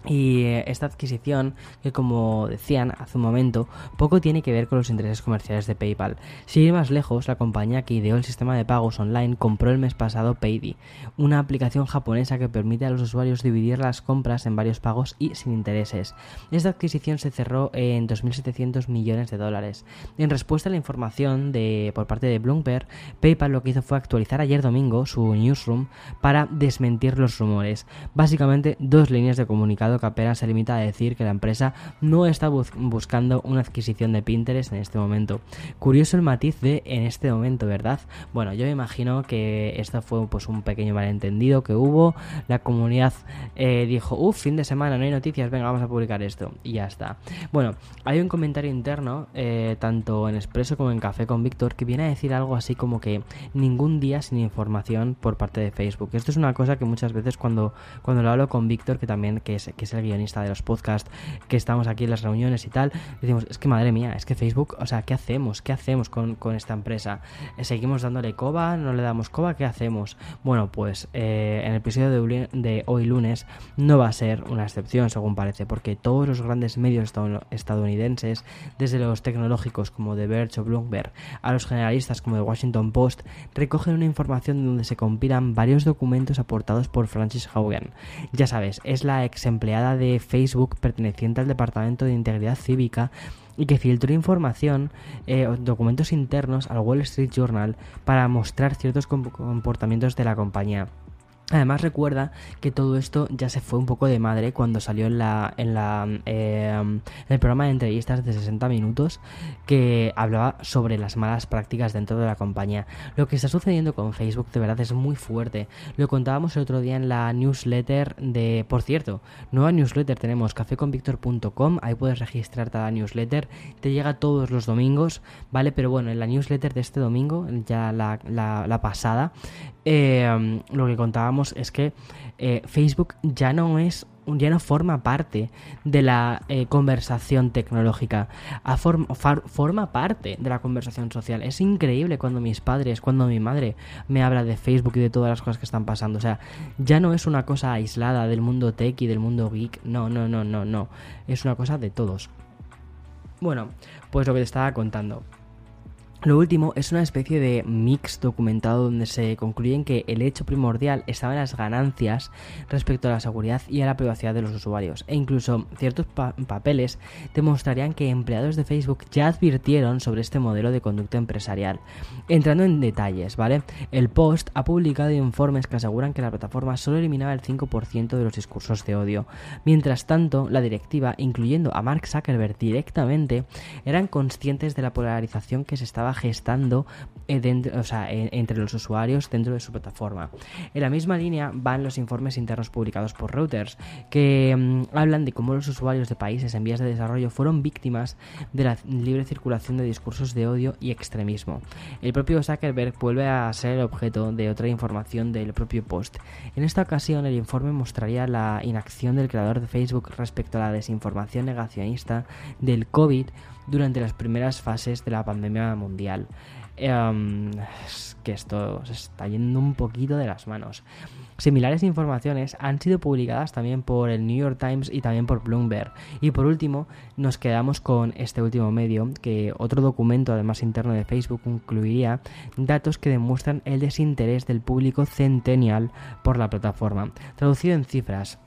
Y 0.07 0.43
eh, 0.43 0.65
esta 0.67 0.87
adquisición, 0.87 1.55
que 1.83 1.93
como 1.93 2.49
decían 2.49 2.93
hace 2.99 3.17
un 3.17 3.25
momento, 3.25 3.69
poco 3.97 4.21
tiene 4.21 4.43
que 4.43 4.53
ver 4.53 4.69
con 4.69 4.79
los 4.79 4.91
intereses 4.91 5.23
comerciales 5.23 5.67
de 5.67 5.75
PayPal. 5.75 6.17
Si 6.47 6.61
ir 6.61 6.73
más 6.73 6.91
lejos, 6.91 7.29
la 7.29 7.37
compañía 7.37 7.83
que 7.83 7.95
ideó 7.95 8.17
el 8.17 8.25
sistema 8.25 8.57
de 8.57 8.65
pagos 8.65 9.01
online 9.01 9.37
compró 9.37 9.71
el 9.71 9.79
mes 9.79 9.95
pasado 9.95 10.35
Paydi, 10.35 10.77
una 11.17 11.39
aplicación 11.39 11.87
japonesa 11.87 12.39
que 12.39 12.49
permite 12.49 12.87
a 12.87 12.91
los 12.91 13.01
usuarios 13.01 13.43
dividir 13.43 13.79
las 13.79 14.03
compras 14.03 14.47
en 14.47 14.57
varios 14.57 14.81
pagos 14.81 15.17
y 15.19 15.35
sin 15.35 15.53
intereses. 15.53 16.15
Esta 16.51 16.71
adquisición 16.71 17.19
se 17.19 17.31
cerró 17.31 17.71
en 17.73 18.07
2.700 18.09 18.89
millones 18.89 19.31
de 19.31 19.39
dólares. 19.39 19.85
En 20.19 20.31
respuesta 20.31 20.69
a 20.69 20.71
la 20.71 20.77
información 20.77 21.53
de, 21.53 21.93
por 21.95 22.07
parte 22.07 22.27
de 22.27 22.39
Bloomberg, 22.39 22.87
PayPal 23.21 23.53
lo 23.53 23.63
que 23.63 23.71
hizo 23.71 23.83
fue 23.83 23.99
actualizar 23.99 24.41
ayer 24.41 24.63
domingo 24.63 25.07
su 25.07 25.35
newsroom 25.35 25.87
para 26.21 26.47
desmentir 26.51 27.19
los 27.19 27.39
rumores. 27.39 27.87
Básicamente 28.15 28.77
dos 28.79 29.11
líneas 29.11 29.37
de 29.37 29.47
comunicado 29.47 29.94
que 29.99 30.07
apenas 30.07 30.39
se 30.39 30.47
limita 30.47 30.77
a 30.77 30.81
decir 30.81 31.17
que 31.17 31.25
la 31.25 31.31
empresa 31.31 31.75
no 32.01 32.27
está 32.27 32.49
buscando 32.49 33.41
una 33.43 33.61
adquisición 33.61 34.13
de 34.13 34.23
Pinterest 34.23 34.73
en 34.73 34.81
este 34.81 34.99
momento. 34.99 35.41
Curioso 35.79 36.17
el 36.17 36.23
matiz 36.23 36.61
de 36.61 36.83
en 36.87 37.03
este 37.05 37.31
momento, 37.31 37.67
¿verdad? 37.67 38.01
Bueno, 38.33 38.53
yo 38.55 38.65
me 38.65 38.71
imagino 38.71 39.23
que 39.23 39.75
esto 39.79 40.03
fue 40.03 40.27
pues 40.27 40.49
un 40.49 40.63
pequeño 40.63 40.95
malentendido 40.95 41.63
que 41.63 41.75
hubo. 41.75 42.15
La 42.49 42.59
comunidad 42.61 43.13
eh, 43.57 43.87
dijo, 43.87 44.17
uff, 44.17 44.41
fin 44.41 44.57
de 44.57 44.65
semana, 44.65 44.99
no 44.99 45.05
hay 45.05 45.11
noticias, 45.11 45.51
venga, 45.51 45.67
vamos 45.67 45.83
a 45.83 45.89
publicar 45.89 46.23
esto. 46.23 46.53
Y 46.63 46.73
ya 46.75 46.87
está. 46.87 47.17
Bueno, 47.53 47.75
hay 48.05 48.21
un 48.21 48.29
comentario 48.29 48.71
interno, 48.71 49.29
eh, 49.35 49.77
tanto 49.79 50.29
en 50.29 50.35
Expreso 50.35 50.77
como 50.77 50.91
en 50.91 51.01
Café 51.01 51.27
con 51.27 51.43
Víctor, 51.43 51.75
que 51.75 51.85
viene 51.85 52.05
a 52.05 52.09
decir 52.09 52.35
algo 52.35 52.57
así 52.57 52.75
como 52.75 53.01
que 53.01 53.23
ningún 53.53 54.01
día 54.01 54.23
sin 54.23 54.39
información 54.39 55.17
por 55.19 55.37
parte 55.37 55.61
de 55.61 55.71
Facebook. 55.71 56.11
Esto 56.13 56.31
es 56.31 56.37
una 56.37 56.55
cosa 56.55 56.77
que 56.77 56.85
muchas 56.85 57.13
veces 57.13 57.37
cuando, 57.37 57.75
cuando 58.03 58.23
lo 58.23 58.31
hablo 58.31 58.49
con 58.49 58.69
Víctor, 58.69 58.99
que 58.99 59.07
también 59.07 59.43
es, 59.45 59.71
que 59.77 59.84
es 59.85 59.95
el 59.95 60.03
guionista 60.03 60.43
de 60.43 60.49
los 60.49 60.63
podcasts, 60.63 61.11
que 61.49 61.57
estamos 61.57 61.87
aquí 61.87 62.05
en 62.05 62.11
las 62.11 62.23
reuniones 62.23 62.65
y 62.67 62.71
tal, 62.71 62.93
decimos, 63.21 63.47
es 63.49 63.59
que 63.59 63.69
madre 63.69 63.93
mía, 63.93 64.13
es 64.13 64.27
que 64.27 64.35
Facebook, 64.35 64.77
o 64.79 64.87
sea, 64.87 65.03
¿qué 65.03 65.15
hacemos? 65.15 65.63
¿Qué 65.63 65.73
hacemos 65.73 66.09
con, 66.09 66.37
esta 66.55 66.75
empresa? 66.75 67.21
Eh, 67.57 67.65
¿Seguimos 67.65 68.03
dándole 68.03 68.35
coba? 68.35 68.77
¿No 68.77 68.93
le 68.93 69.03
damos 69.03 69.31
coba? 69.31 69.55
¿Qué 69.55 69.65
hacemos? 69.65 70.17
Bueno, 70.43 70.71
pues 70.71 71.09
eh, 71.13 71.63
en 71.65 71.73
el 71.73 71.77
episodio 71.79 72.11
de, 72.11 72.49
de, 72.53 72.83
hoy 72.87 73.05
lunes 73.05 73.47
no 73.77 73.99
va 73.99 74.09
a 74.09 74.13
ser 74.13 74.45
una 74.45 74.65
excepción, 74.65 75.11
según 75.11 75.35
parece, 75.35 75.67
porque 75.67 75.97
todos 75.97 76.29
los 76.29 76.43
grandes 76.43 76.79
medios 76.79 77.13
estadounidenses, 77.51 78.45
desde 78.79 78.99
los 78.99 79.23
tecnológicos 79.23 79.91
como 79.91 80.17
The 80.17 80.27
Verge 80.27 80.61
o 80.61 80.65
Bloomberg, 80.65 81.13
a 81.43 81.53
los 81.53 81.67
generalistas 81.67 82.23
como 82.23 82.37
The 82.37 82.43
Washington 82.43 82.93
Post, 82.93 83.23
recogen 83.55 83.95
una 83.95 84.05
información 84.05 84.65
donde 84.65 84.85
se 84.85 84.97
compilan 84.97 85.55
varios 85.55 85.85
documentos 85.85 86.39
aportados 86.39 86.89
por 86.89 87.07
Francis 87.07 87.49
Haugen. 87.53 87.91
Ya 88.33 88.47
sabes, 88.47 88.81
es 88.85 89.05
la 89.05 89.25
ex 89.25 89.47
empleada 89.47 89.74
de 89.97 90.21
Facebook 90.21 90.77
perteneciente 90.81 91.41
al 91.41 91.49
Departamento 91.49 92.05
de 92.05 92.13
Integridad 92.13 92.57
Cívica 92.57 93.11
y 93.57 93.67
que 93.67 93.79
filtró 93.79 94.13
información, 94.13 94.91
eh, 95.27 95.49
documentos 95.61 96.13
internos 96.13 96.71
al 96.71 96.79
Wall 96.79 97.01
Street 97.03 97.31
Journal 97.31 97.77
para 98.05 98.27
mostrar 98.29 98.75
ciertos 98.75 99.07
comportamientos 99.07 100.17
de 100.17 100.25
la 100.25 100.37
compañía. 100.37 100.89
Además 101.51 101.83
recuerda 101.83 102.33
que 102.63 102.71
todo 102.71 102.97
esto 102.97 103.29
ya 103.31 103.51
se 103.51 103.61
fue 103.61 103.79
un 103.79 103.85
poco 103.85 104.07
de 104.07 104.19
madre 104.19 104.55
cuando 104.55 104.81
salió 104.81 105.07
en 105.07 105.19
la 105.19 105.53
en 105.59 105.75
la 105.75 106.09
em, 106.25 107.01
el 107.29 107.39
programa 107.39 107.65
de 107.65 107.71
entrevistas 107.71 108.25
de 108.25 108.33
60 108.33 108.67
minutos 108.69 109.21
que 109.67 110.15
hablaba 110.17 110.57
sobre 110.63 110.97
las 110.97 111.19
malas 111.19 111.47
prácticas 111.47 111.93
dentro 111.93 112.17
de 112.17 112.25
la 112.25 112.37
compañía. 112.37 112.87
Lo 113.17 113.29
que 113.29 113.37
está 113.37 113.49
sucediendo 113.49 113.95
con 113.95 114.15
Facebook 114.15 114.47
de 114.53 114.61
verdad 114.61 114.81
es 114.81 114.95
muy 114.95 115.17
fuerte. 115.17 115.69
Lo 115.99 116.09
contábamos 116.09 116.57
el 116.57 116.63
otro 116.63 116.81
día 116.81 116.97
en 116.97 117.11
la 117.11 117.31
newsletter 117.35 118.17
de, 118.17 118.65
por 118.67 118.81
cierto, 118.81 119.21
nueva 119.53 119.71
newsletter 119.71 120.19
tenemos 120.19 120.55
cafeconvictor.com, 120.55 121.79
ahí 121.83 121.95
puedes 121.95 122.21
registrarte 122.21 122.79
a 122.79 122.83
la 122.83 122.91
newsletter, 122.91 123.49
te 123.81 123.93
llega 123.93 124.15
todos 124.15 124.51
los 124.51 124.65
domingos, 124.65 125.21
¿vale? 125.53 125.73
Pero 125.73 125.91
bueno, 125.91 126.11
en 126.11 126.19
la 126.19 126.27
newsletter 126.27 126.73
de 126.73 126.81
este 126.81 127.01
domingo, 127.01 127.47
ya 127.67 127.93
la, 127.93 128.19
la 128.25 128.81
pasada, 128.81 129.33
eh, 129.85 130.61
lo 130.73 130.87
que 130.87 130.97
contábamos 130.97 131.55
es 131.57 131.71
que 131.71 131.93
eh, 132.39 132.63
Facebook 132.67 133.15
ya 133.23 133.53
no 133.53 133.79
es 133.79 134.07
ya 134.27 134.51
no 134.51 134.59
forma 134.59 135.03
parte 135.03 135.51
de 135.85 136.03
la 136.03 136.43
eh, 136.49 136.67
conversación 136.67 137.51
tecnológica, 137.51 138.29
forma 139.47 139.93
parte 139.93 140.37
de 140.41 140.51
la 140.51 140.61
conversación 140.61 141.13
social. 141.13 141.43
Es 141.43 141.61
increíble 141.61 142.19
cuando 142.19 142.41
mis 142.41 142.61
padres, 142.61 143.01
cuando 143.01 143.27
mi 143.27 143.41
madre 143.41 143.77
me 144.09 144.23
habla 144.23 144.45
de 144.45 144.57
Facebook 144.57 144.95
y 144.97 145.01
de 145.01 145.11
todas 145.11 145.31
las 145.31 145.43
cosas 145.43 145.59
que 145.59 145.67
están 145.67 145.85
pasando. 145.85 146.19
O 146.19 146.23
sea, 146.23 146.39
ya 146.79 147.01
no 147.01 147.13
es 147.13 147.27
una 147.27 147.45
cosa 147.45 147.73
aislada 147.73 148.27
del 148.27 148.41
mundo 148.41 148.73
tech 148.73 149.01
y 149.03 149.07
del 149.07 149.19
mundo 149.19 149.51
geek. 149.51 149.81
No, 149.85 150.09
no, 150.09 150.29
no, 150.29 150.45
no, 150.45 150.65
no. 150.65 150.89
Es 151.29 151.45
una 151.45 151.55
cosa 151.55 151.79
de 151.79 151.91
todos. 151.91 152.31
Bueno, 153.41 153.69
pues 154.11 154.27
lo 154.27 154.33
que 154.33 154.41
te 154.41 154.45
estaba 154.45 154.73
contando. 154.73 155.23
Lo 156.25 156.39
último 156.39 156.73
es 156.75 156.91
una 156.91 157.03
especie 157.03 157.39
de 157.39 157.63
mix 157.65 158.19
documentado 158.19 158.85
donde 158.85 159.05
se 159.05 159.37
concluyen 159.37 159.85
que 159.85 160.07
el 160.09 160.23
hecho 160.23 160.47
primordial 160.47 161.05
estaba 161.07 161.35
en 161.35 161.41
las 161.41 161.55
ganancias 161.55 162.31
respecto 162.71 163.09
a 163.09 163.11
la 163.11 163.21
seguridad 163.21 163.61
y 163.69 163.83
a 163.83 163.87
la 163.87 163.99
privacidad 163.99 164.33
de 164.33 164.41
los 164.41 164.53
usuarios 164.53 165.05
e 165.07 165.17
incluso 165.17 165.67
ciertos 165.77 166.07
papeles 166.07 166.99
demostrarían 167.35 167.93
que 167.93 168.09
empleados 168.09 168.57
de 168.57 168.65
Facebook 168.65 169.05
ya 169.11 169.27
advirtieron 169.27 170.01
sobre 170.01 170.23
este 170.23 170.39
modelo 170.39 170.71
de 170.71 170.81
conducta 170.81 171.19
empresarial. 171.19 171.81
Entrando 172.31 172.65
en 172.65 172.81
detalles, 172.81 173.37
¿vale? 173.37 173.63
El 173.93 174.09
Post 174.09 174.49
ha 174.55 174.65
publicado 174.65 175.11
informes 175.11 175.67
que 175.67 175.77
aseguran 175.77 176.15
que 176.15 176.23
la 176.23 176.31
plataforma 176.31 176.79
solo 176.79 176.97
eliminaba 176.97 177.35
el 177.35 177.43
5% 177.43 178.17
de 178.17 178.25
los 178.25 178.33
discursos 178.33 178.87
de 178.87 178.97
odio. 178.97 179.27
Mientras 179.67 180.07
tanto, 180.07 180.49
la 180.49 180.63
directiva, 180.63 181.17
incluyendo 181.19 181.75
a 181.77 181.83
Mark 181.83 182.07
Zuckerberg 182.07 182.57
directamente, 182.57 183.45
eran 183.85 184.07
conscientes 184.07 184.75
de 184.75 184.81
la 184.81 184.95
polarización 184.95 185.67
que 185.67 185.77
se 185.77 185.85
estaba 185.85 186.14
gestando 186.15 186.87
eh, 187.27 188.29
entre 188.33 188.59
los 188.59 188.75
usuarios 188.75 189.31
dentro 189.31 189.55
de 189.55 189.61
su 189.61 189.73
plataforma. 189.73 190.31
En 190.75 190.83
la 190.83 190.91
misma 190.91 191.17
línea 191.17 191.51
van 191.55 191.83
los 191.83 191.97
informes 191.97 192.37
internos 192.37 192.69
publicados 192.69 193.15
por 193.15 193.35
Reuters, 193.35 193.79
que 194.11 194.55
mm, 194.57 194.97
hablan 194.97 195.25
de 195.25 195.33
cómo 195.33 195.55
los 195.55 195.67
usuarios 195.69 196.11
de 196.11 196.17
países 196.17 196.55
en 196.55 196.65
vías 196.65 196.81
de 196.81 196.87
desarrollo 196.87 197.31
fueron 197.31 197.63
víctimas 197.63 198.19
de 198.53 198.65
la 198.65 198.77
libre 198.87 199.25
circulación 199.25 199.79
de 199.79 199.85
discursos 199.85 200.35
de 200.35 200.47
odio 200.47 200.75
y 200.81 200.91
extremismo. 200.91 201.63
El 202.03 202.13
propio 202.13 202.43
Zuckerberg 202.43 202.99
vuelve 202.99 203.27
a 203.27 203.51
ser 203.55 203.79
el 203.79 203.85
objeto 203.85 204.31
de 204.33 204.51
otra 204.51 204.69
información 204.69 205.33
del 205.33 205.55
propio 205.55 205.83
post. 205.83 206.19
En 206.57 206.63
esta 206.63 206.83
ocasión, 206.83 207.25
el 207.25 207.35
informe 207.35 207.73
mostraría 207.73 208.27
la 208.27 208.61
inacción 208.63 209.17
del 209.17 209.29
creador 209.29 209.61
de 209.61 209.67
Facebook 209.67 210.11
respecto 210.19 210.59
a 210.59 210.63
la 210.63 210.73
desinformación 210.73 211.47
negacionista 211.47 212.27
del 212.61 212.87
COVID 212.87 213.29
durante 213.67 214.01
las 214.01 214.13
primeras 214.13 214.61
fases 214.61 215.05
de 215.05 215.11
la 215.11 215.25
pandemia 215.25 215.75
mundial. 215.75 216.29
Em, 216.77 217.53
es 217.87 218.17
que 218.25 218.33
esto 218.33 218.85
se 218.85 218.95
está 218.95 219.29
yendo 219.29 219.61
un 219.61 219.75
poquito 219.75 220.17
de 220.17 220.27
las 220.27 220.49
manos. 220.49 220.83
Similares 221.39 221.85
informaciones 221.85 222.57
han 222.59 222.81
sido 222.81 222.99
publicadas 222.99 223.53
también 223.53 223.83
por 223.83 224.11
el 224.11 224.27
New 224.27 224.37
York 224.37 224.59
Times 224.59 224.91
y 224.93 225.01
también 225.01 225.27
por 225.27 225.45
Bloomberg. 225.45 225.93
Y 226.21 226.33
por 226.33 226.47
último, 226.47 226.89
nos 227.17 227.39
quedamos 227.39 227.81
con 227.81 228.13
este 228.17 228.43
último 228.43 228.73
medio, 228.73 229.11
que 229.21 229.53
otro 229.57 229.83
documento 229.83 230.33
además 230.33 230.63
interno 230.63 230.93
de 230.93 231.05
Facebook 231.05 231.43
incluiría 231.47 232.21
datos 232.57 232.99
que 232.99 233.11
demuestran 233.11 233.63
el 233.65 233.79
desinterés 233.79 234.47
del 234.47 234.61
público 234.61 235.07
centennial 235.07 235.93
por 236.25 236.39
la 236.39 236.51
plataforma. 236.51 237.13
Traducido 237.37 237.75
en 237.75 237.85
cifras, 237.85 238.39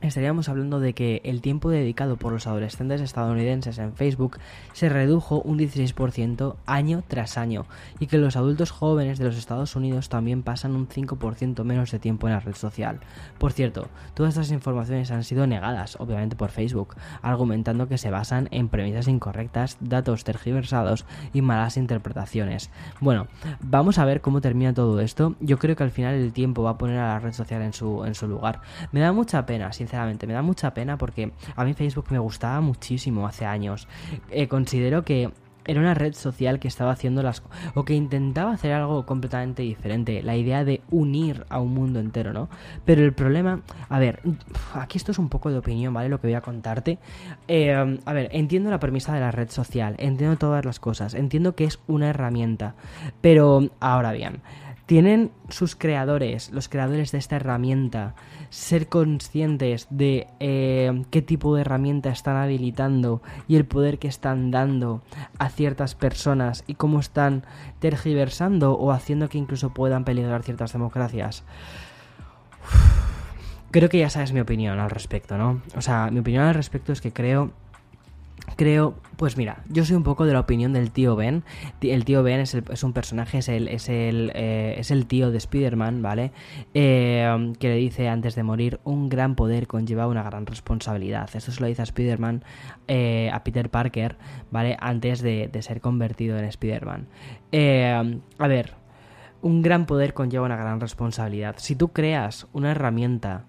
estaríamos 0.00 0.48
hablando 0.48 0.78
de 0.78 0.92
que 0.92 1.20
el 1.24 1.40
tiempo 1.40 1.70
dedicado 1.70 2.16
por 2.16 2.32
los 2.32 2.46
adolescentes 2.46 3.00
estadounidenses 3.00 3.78
en 3.78 3.94
Facebook 3.94 4.38
se 4.72 4.88
redujo 4.88 5.40
un 5.40 5.58
16% 5.58 6.56
año 6.66 7.02
tras 7.08 7.38
año 7.38 7.66
y 7.98 8.06
que 8.06 8.18
los 8.18 8.36
adultos 8.36 8.70
jóvenes 8.70 9.18
de 9.18 9.24
los 9.24 9.36
Estados 9.36 9.74
Unidos 9.74 10.08
también 10.08 10.42
pasan 10.42 10.76
un 10.76 10.88
5% 10.88 11.64
menos 11.64 11.90
de 11.90 11.98
tiempo 11.98 12.26
en 12.26 12.34
la 12.34 12.40
red 12.40 12.54
social. 12.54 13.00
Por 13.38 13.52
cierto, 13.52 13.88
todas 14.14 14.34
estas 14.34 14.50
informaciones 14.52 15.10
han 15.10 15.24
sido 15.24 15.46
negadas, 15.46 15.96
obviamente 15.98 16.36
por 16.36 16.50
Facebook, 16.50 16.94
argumentando 17.22 17.88
que 17.88 17.98
se 17.98 18.10
basan 18.10 18.48
en 18.50 18.68
premisas 18.68 19.08
incorrectas, 19.08 19.76
datos 19.80 20.24
tergiversados 20.24 21.06
y 21.32 21.42
malas 21.42 21.76
interpretaciones. 21.76 22.70
Bueno, 23.00 23.28
vamos 23.60 23.98
a 23.98 24.04
ver 24.04 24.20
cómo 24.20 24.40
termina 24.40 24.74
todo 24.74 25.00
esto. 25.00 25.36
Yo 25.40 25.58
creo 25.58 25.76
que 25.76 25.84
al 25.84 25.90
final 25.90 26.14
el 26.14 26.32
tiempo 26.32 26.62
va 26.62 26.70
a 26.70 26.78
poner 26.78 26.98
a 26.98 27.14
la 27.14 27.18
red 27.18 27.32
social 27.32 27.62
en 27.62 27.72
su, 27.72 28.04
en 28.04 28.14
su 28.14 28.28
lugar. 28.28 28.60
Me 28.92 29.00
da 29.00 29.12
mucha 29.12 29.46
pena, 29.46 29.72
sinceramente, 29.86 30.26
me 30.26 30.34
da 30.34 30.42
mucha 30.42 30.74
pena 30.74 30.98
porque 30.98 31.30
a 31.54 31.64
mí 31.64 31.72
Facebook 31.74 32.06
me 32.10 32.18
gustaba 32.18 32.60
muchísimo 32.60 33.26
hace 33.26 33.46
años. 33.46 33.86
Eh, 34.30 34.48
considero 34.48 35.04
que 35.04 35.30
era 35.64 35.80
una 35.80 35.94
red 35.94 36.14
social 36.14 36.58
que 36.58 36.68
estaba 36.68 36.92
haciendo 36.92 37.22
las 37.22 37.42
o 37.74 37.84
que 37.84 37.94
intentaba 37.94 38.52
hacer 38.52 38.72
algo 38.72 39.04
completamente 39.04 39.62
diferente, 39.62 40.22
la 40.22 40.36
idea 40.36 40.64
de 40.64 40.80
unir 40.90 41.44
a 41.48 41.60
un 41.60 41.74
mundo 41.74 41.98
entero, 41.98 42.32
¿no? 42.32 42.48
Pero 42.84 43.04
el 43.04 43.12
problema, 43.12 43.62
a 43.88 43.98
ver, 43.98 44.20
aquí 44.74 44.98
esto 44.98 45.12
es 45.12 45.18
un 45.18 45.28
poco 45.28 45.50
de 45.50 45.58
opinión, 45.58 45.92
¿vale? 45.92 46.08
Lo 46.08 46.20
que 46.20 46.28
voy 46.28 46.34
a 46.34 46.40
contarte. 46.40 46.98
Eh, 47.48 47.72
a 47.72 48.12
ver, 48.12 48.28
entiendo 48.32 48.70
la 48.70 48.78
premisa 48.78 49.14
de 49.14 49.20
la 49.20 49.32
red 49.32 49.50
social, 49.50 49.96
entiendo 49.98 50.36
todas 50.36 50.64
las 50.64 50.78
cosas, 50.80 51.14
entiendo 51.14 51.54
que 51.54 51.64
es 51.64 51.80
una 51.88 52.10
herramienta, 52.10 52.74
pero 53.20 53.68
ahora 53.80 54.12
bien, 54.12 54.42
tienen 54.86 55.32
sus 55.48 55.74
creadores, 55.74 56.50
los 56.52 56.68
creadores 56.68 57.10
de 57.10 57.18
esta 57.18 57.36
herramienta, 57.36 58.14
ser 58.50 58.88
conscientes 58.88 59.88
de 59.90 60.28
eh, 60.38 61.02
qué 61.10 61.22
tipo 61.22 61.54
de 61.54 61.62
herramienta 61.62 62.10
están 62.10 62.36
habilitando 62.36 63.20
y 63.48 63.56
el 63.56 63.66
poder 63.66 63.98
que 63.98 64.06
están 64.06 64.52
dando 64.52 65.02
a 65.38 65.48
ciertas 65.48 65.96
personas 65.96 66.62
y 66.68 66.74
cómo 66.74 67.00
están 67.00 67.44
tergiversando 67.80 68.74
o 68.74 68.92
haciendo 68.92 69.28
que 69.28 69.38
incluso 69.38 69.70
puedan 69.70 70.04
peligrar 70.04 70.44
ciertas 70.44 70.72
democracias. 70.72 71.42
Creo 73.72 73.88
que 73.88 73.98
ya 73.98 74.08
sabes 74.08 74.32
mi 74.32 74.40
opinión 74.40 74.78
al 74.78 74.90
respecto, 74.90 75.36
¿no? 75.36 75.60
O 75.76 75.80
sea, 75.80 76.10
mi 76.12 76.20
opinión 76.20 76.44
al 76.44 76.54
respecto 76.54 76.92
es 76.92 77.00
que 77.00 77.12
creo 77.12 77.50
creo, 78.54 78.94
pues 79.16 79.36
mira, 79.36 79.64
yo 79.68 79.84
soy 79.84 79.96
un 79.96 80.02
poco 80.02 80.24
de 80.24 80.32
la 80.32 80.40
opinión 80.40 80.72
del 80.72 80.90
tío 80.90 81.16
Ben. 81.16 81.42
El 81.80 82.04
tío 82.04 82.22
Ben 82.22 82.40
es, 82.40 82.54
un 82.54 82.92
personaje, 82.92 83.38
es 83.38 83.48
el, 83.48 83.68
es 83.68 83.88
el, 83.88 84.30
eh, 84.34 84.76
es 84.78 84.90
el 84.90 85.06
tío 85.06 85.30
de 85.30 85.38
Spider-Man, 85.38 86.02
¿vale? 86.02 86.32
Eh, 86.74 87.52
que 87.58 87.68
le 87.68 87.76
dice 87.76 88.08
antes 88.08 88.34
de 88.34 88.42
morir, 88.42 88.80
un 88.84 89.08
gran 89.08 89.34
poder 89.34 89.66
conlleva 89.66 90.06
una 90.06 90.22
gran 90.22 90.46
responsabilidad. 90.46 91.28
Esto 91.34 91.50
se 91.50 91.60
lo 91.60 91.66
dice 91.66 91.82
a 91.82 91.84
Spider-Man, 91.84 92.44
eh, 92.88 93.30
a 93.32 93.42
Peter 93.42 93.70
Parker, 93.70 94.16
¿vale? 94.50 94.76
Antes 94.80 95.20
de, 95.20 95.48
de 95.48 95.62
ser 95.62 95.80
convertido 95.80 96.38
en 96.38 96.44
Spider-Man. 96.44 97.08
a 97.52 98.48
ver, 98.48 98.74
un 99.42 99.62
gran 99.62 99.86
poder 99.86 100.14
conlleva 100.14 100.46
una 100.46 100.56
gran 100.56 100.80
responsabilidad. 100.80 101.56
Si 101.58 101.76
tú 101.76 101.88
creas 101.88 102.46
una 102.52 102.70
herramienta 102.70 103.44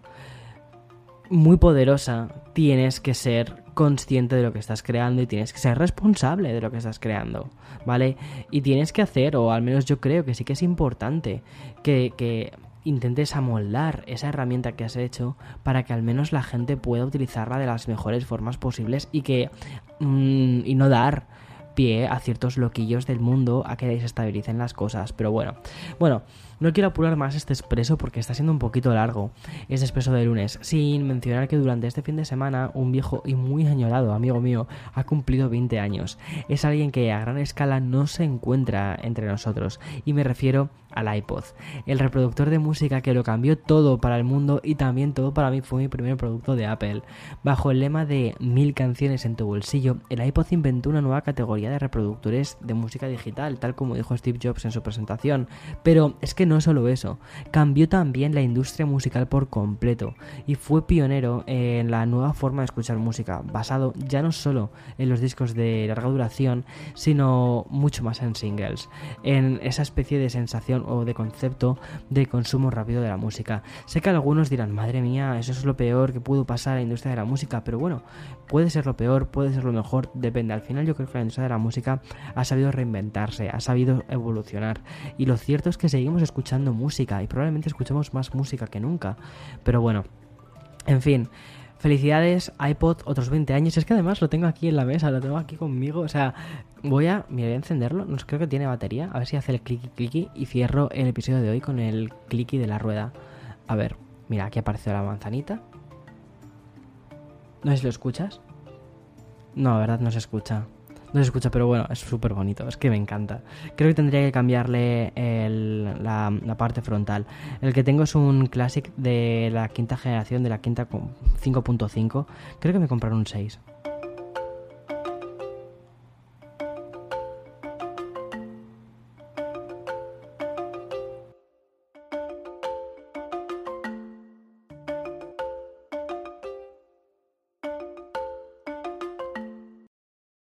muy 1.29 1.57
poderosa, 1.57 2.29
tienes 2.53 2.99
que 2.99 3.13
ser 3.13 3.66
consciente 3.77 4.35
de 4.35 4.41
lo 4.41 4.51
que 4.51 4.57
estás 4.57 4.81
creando 4.81 5.21
y 5.21 5.27
tienes 5.27 5.53
que 5.53 5.59
ser 5.59 5.77
responsable 5.77 6.51
de 6.51 6.61
lo 6.61 6.71
que 6.71 6.77
estás 6.77 6.97
creando, 6.97 7.51
¿vale? 7.85 8.17
Y 8.49 8.61
tienes 8.61 8.91
que 8.91 9.03
hacer, 9.03 9.35
o 9.35 9.51
al 9.51 9.61
menos 9.61 9.85
yo 9.85 10.01
creo 10.01 10.25
que 10.25 10.33
sí 10.33 10.43
que 10.43 10.53
es 10.53 10.63
importante, 10.63 11.43
que, 11.83 12.53
intentes 12.83 13.35
amoldar 13.35 14.03
esa 14.07 14.29
herramienta 14.29 14.71
que 14.71 14.83
has 14.85 14.95
hecho 14.95 15.35
para 15.61 15.83
que 15.83 15.93
al 15.93 16.01
menos 16.01 16.31
la 16.31 16.41
gente 16.41 16.75
pueda 16.75 17.05
utilizarla 17.05 17.59
de 17.59 17.67
las 17.67 17.87
mejores 17.87 18.25
formas 18.25 18.57
posibles 18.57 19.09
y 19.11 19.21
que 19.21 19.51
mm, 19.99 20.61
y 20.65 20.73
no 20.73 20.87
dar 20.89 21.27
pie 21.75 22.07
a 22.07 22.17
ciertos 22.19 22.57
loquillos 22.57 23.05
del 23.05 23.19
mundo 23.19 23.63
a 23.67 23.75
que 23.75 23.87
desestabilicen 23.87 24.57
las 24.57 24.73
cosas 24.73 25.11
pero 25.11 25.31
bueno 25.31 25.55
bueno 25.99 26.23
no 26.59 26.73
quiero 26.73 26.89
apurar 26.89 27.15
más 27.15 27.35
este 27.35 27.53
expreso 27.53 27.97
porque 27.97 28.19
está 28.19 28.33
siendo 28.33 28.51
un 28.51 28.59
poquito 28.59 28.93
largo, 28.93 29.31
este 29.69 29.85
expreso 29.85 30.11
de 30.11 30.25
lunes, 30.25 30.59
sin 30.61 31.07
mencionar 31.07 31.47
que 31.47 31.57
durante 31.57 31.87
este 31.87 32.01
fin 32.01 32.15
de 32.15 32.25
semana 32.25 32.71
un 32.73 32.91
viejo 32.91 33.21
y 33.25 33.35
muy 33.35 33.67
añorado 33.67 34.13
amigo 34.13 34.41
mío 34.41 34.67
ha 34.93 35.03
cumplido 35.03 35.49
20 35.49 35.79
años. 35.79 36.17
Es 36.49 36.65
alguien 36.65 36.91
que 36.91 37.11
a 37.11 37.19
gran 37.19 37.37
escala 37.37 37.79
no 37.79 38.07
se 38.07 38.23
encuentra 38.23 38.97
entre 39.01 39.27
nosotros 39.27 39.79
y 40.05 40.13
me 40.13 40.23
refiero 40.23 40.69
al 40.97 41.15
iPod, 41.15 41.43
el 41.85 41.99
reproductor 41.99 42.49
de 42.49 42.57
música 42.57 43.01
que 43.01 43.13
lo 43.13 43.23
cambió 43.23 43.57
todo 43.57 43.99
para 43.99 44.17
el 44.17 44.23
mundo 44.23 44.61
y 44.63 44.75
también 44.75 45.13
todo 45.13 45.31
para 45.31 45.51
mí 45.51 45.61
fue 45.61 45.81
mi 45.81 45.87
primer 45.87 46.17
producto 46.17 46.55
de 46.55 46.65
Apple. 46.65 47.03
Bajo 47.43 47.69
el 47.69 47.79
lema 47.79 48.05
de 48.05 48.33
mil 48.39 48.73
canciones 48.73 49.25
en 49.25 49.35
tu 49.35 49.45
bolsillo, 49.45 49.97
el 50.09 50.25
iPod 50.25 50.47
inventó 50.49 50.89
una 50.89 51.01
nueva 51.01 51.21
categoría 51.21 51.69
de 51.69 51.77
reproductores 51.77 52.57
de 52.61 52.73
música 52.73 53.07
digital, 53.07 53.59
tal 53.59 53.75
como 53.75 53.95
dijo 53.95 54.17
Steve 54.17 54.39
Jobs 54.41 54.65
en 54.65 54.71
su 54.71 54.81
presentación. 54.81 55.47
Pero 55.83 56.15
es 56.21 56.33
que 56.33 56.46
no 56.47 56.61
solo 56.61 56.87
eso, 56.87 57.19
cambió 57.51 57.87
también 57.89 58.33
la 58.33 58.41
industria 58.41 58.85
musical 58.85 59.27
por 59.27 59.49
completo 59.49 60.15
y 60.45 60.55
fue 60.55 60.87
pionero 60.87 61.43
en 61.47 61.91
la 61.91 62.05
nueva 62.05 62.33
forma 62.33 62.61
de 62.61 62.65
escuchar 62.65 62.97
música, 62.97 63.41
basado 63.43 63.93
ya 63.95 64.21
no 64.21 64.31
solo 64.31 64.71
en 64.97 65.09
los 65.09 65.19
discos 65.19 65.53
de 65.53 65.85
larga 65.87 66.09
duración, 66.09 66.65
sino 66.93 67.65
mucho 67.69 68.03
más 68.03 68.21
en 68.21 68.35
singles, 68.35 68.89
en 69.23 69.59
esa 69.63 69.81
especie 69.81 70.19
de 70.19 70.29
sensación 70.29 70.83
o 70.87 71.05
de 71.05 71.13
concepto 71.13 71.77
de 72.09 72.25
consumo 72.25 72.69
rápido 72.69 73.01
de 73.01 73.09
la 73.09 73.17
música. 73.17 73.63
Sé 73.85 74.01
que 74.01 74.09
algunos 74.09 74.49
dirán, 74.49 74.71
madre 74.71 75.01
mía, 75.01 75.37
eso 75.39 75.51
es 75.51 75.65
lo 75.65 75.77
peor 75.77 76.13
que 76.13 76.21
pudo 76.21 76.45
pasar 76.45 76.73
a 76.73 76.75
la 76.77 76.81
industria 76.81 77.11
de 77.11 77.17
la 77.17 77.25
música, 77.25 77.63
pero 77.63 77.79
bueno, 77.79 78.03
puede 78.47 78.69
ser 78.69 78.85
lo 78.85 78.95
peor, 78.95 79.27
puede 79.27 79.53
ser 79.53 79.63
lo 79.63 79.73
mejor, 79.73 80.09
depende. 80.13 80.53
Al 80.53 80.61
final 80.61 80.85
yo 80.85 80.95
creo 80.95 81.07
que 81.07 81.13
la 81.15 81.21
industria 81.21 81.43
de 81.43 81.49
la 81.49 81.57
música 81.57 82.01
ha 82.35 82.45
sabido 82.45 82.71
reinventarse, 82.71 83.49
ha 83.49 83.59
sabido 83.59 84.03
evolucionar 84.09 84.81
y 85.17 85.25
lo 85.25 85.37
cierto 85.37 85.69
es 85.69 85.77
que 85.77 85.89
seguimos 85.89 86.21
escuchando 86.21 86.36
escuchando 86.37 86.71
música 86.71 87.23
y 87.23 87.27
probablemente 87.27 87.67
escuchemos 87.67 88.13
más 88.13 88.35
música 88.35 88.67
que 88.67 88.79
nunca. 88.79 89.17
Pero 89.63 89.81
bueno, 89.81 90.03
en 90.85 91.01
fin. 91.01 91.29
Felicidades, 91.79 92.51
iPod, 92.59 92.97
otros 93.05 93.29
20 93.29 93.55
años. 93.55 93.75
Es 93.75 93.85
que 93.85 93.93
además 93.93 94.21
lo 94.21 94.29
tengo 94.29 94.45
aquí 94.45 94.67
en 94.67 94.75
la 94.75 94.85
mesa, 94.85 95.09
lo 95.09 95.19
tengo 95.19 95.37
aquí 95.37 95.55
conmigo. 95.55 96.01
O 96.01 96.07
sea, 96.07 96.35
voy 96.83 97.07
a, 97.07 97.25
mira, 97.29 97.49
encenderlo. 97.55 98.05
No 98.05 98.17
creo 98.17 98.39
que 98.39 98.45
tiene 98.45 98.67
batería. 98.67 99.09
A 99.13 99.17
ver 99.17 99.27
si 99.27 99.35
hace 99.35 99.51
el 99.51 99.61
clicky 99.61 99.89
clicky. 99.89 100.29
Y 100.35 100.45
cierro 100.45 100.91
el 100.91 101.07
episodio 101.07 101.41
de 101.41 101.49
hoy 101.49 101.59
con 101.59 101.79
el 101.79 102.13
clicky 102.27 102.59
de 102.59 102.67
la 102.67 102.77
rueda. 102.77 103.13
A 103.67 103.75
ver, 103.75 103.95
mira, 104.27 104.45
aquí 104.45 104.59
aparece 104.59 104.93
la 104.93 105.01
manzanita. 105.01 105.63
No 107.63 107.71
sé 107.71 107.77
si 107.77 107.83
lo 107.83 107.89
escuchas. 107.89 108.41
No, 109.55 109.71
la 109.71 109.79
verdad 109.79 109.99
no 110.01 110.11
se 110.11 110.19
escucha. 110.19 110.67
No 111.17 111.23
se 111.23 111.29
escucha, 111.29 111.49
pero 111.49 111.65
bueno, 111.65 111.87
es 111.89 111.97
súper 111.97 112.35
bonito. 112.35 112.67
Es 112.67 112.77
que 112.77 112.91
me 112.91 112.95
encanta. 112.95 113.41
Creo 113.75 113.89
que 113.89 113.95
tendría 113.95 114.21
que 114.21 114.31
cambiarle 114.31 115.11
la, 115.15 116.55
parte 116.59 116.83
frontal. 116.83 117.25
El 117.59 117.73
que 117.73 117.83
tengo 117.83 118.03
es 118.03 118.13
un 118.13 118.45
Classic 118.45 118.87
de 118.97 119.49
la 119.51 119.67
quinta 119.69 119.97
generación, 119.97 120.43
de 120.43 120.49
la 120.49 120.59
quinta 120.59 120.87
5.5. 120.87 122.27
Creo 122.59 122.73
que 122.73 122.77
me 122.77 122.87
compraron 122.87 123.17
un 123.17 123.25
6. 123.25 123.59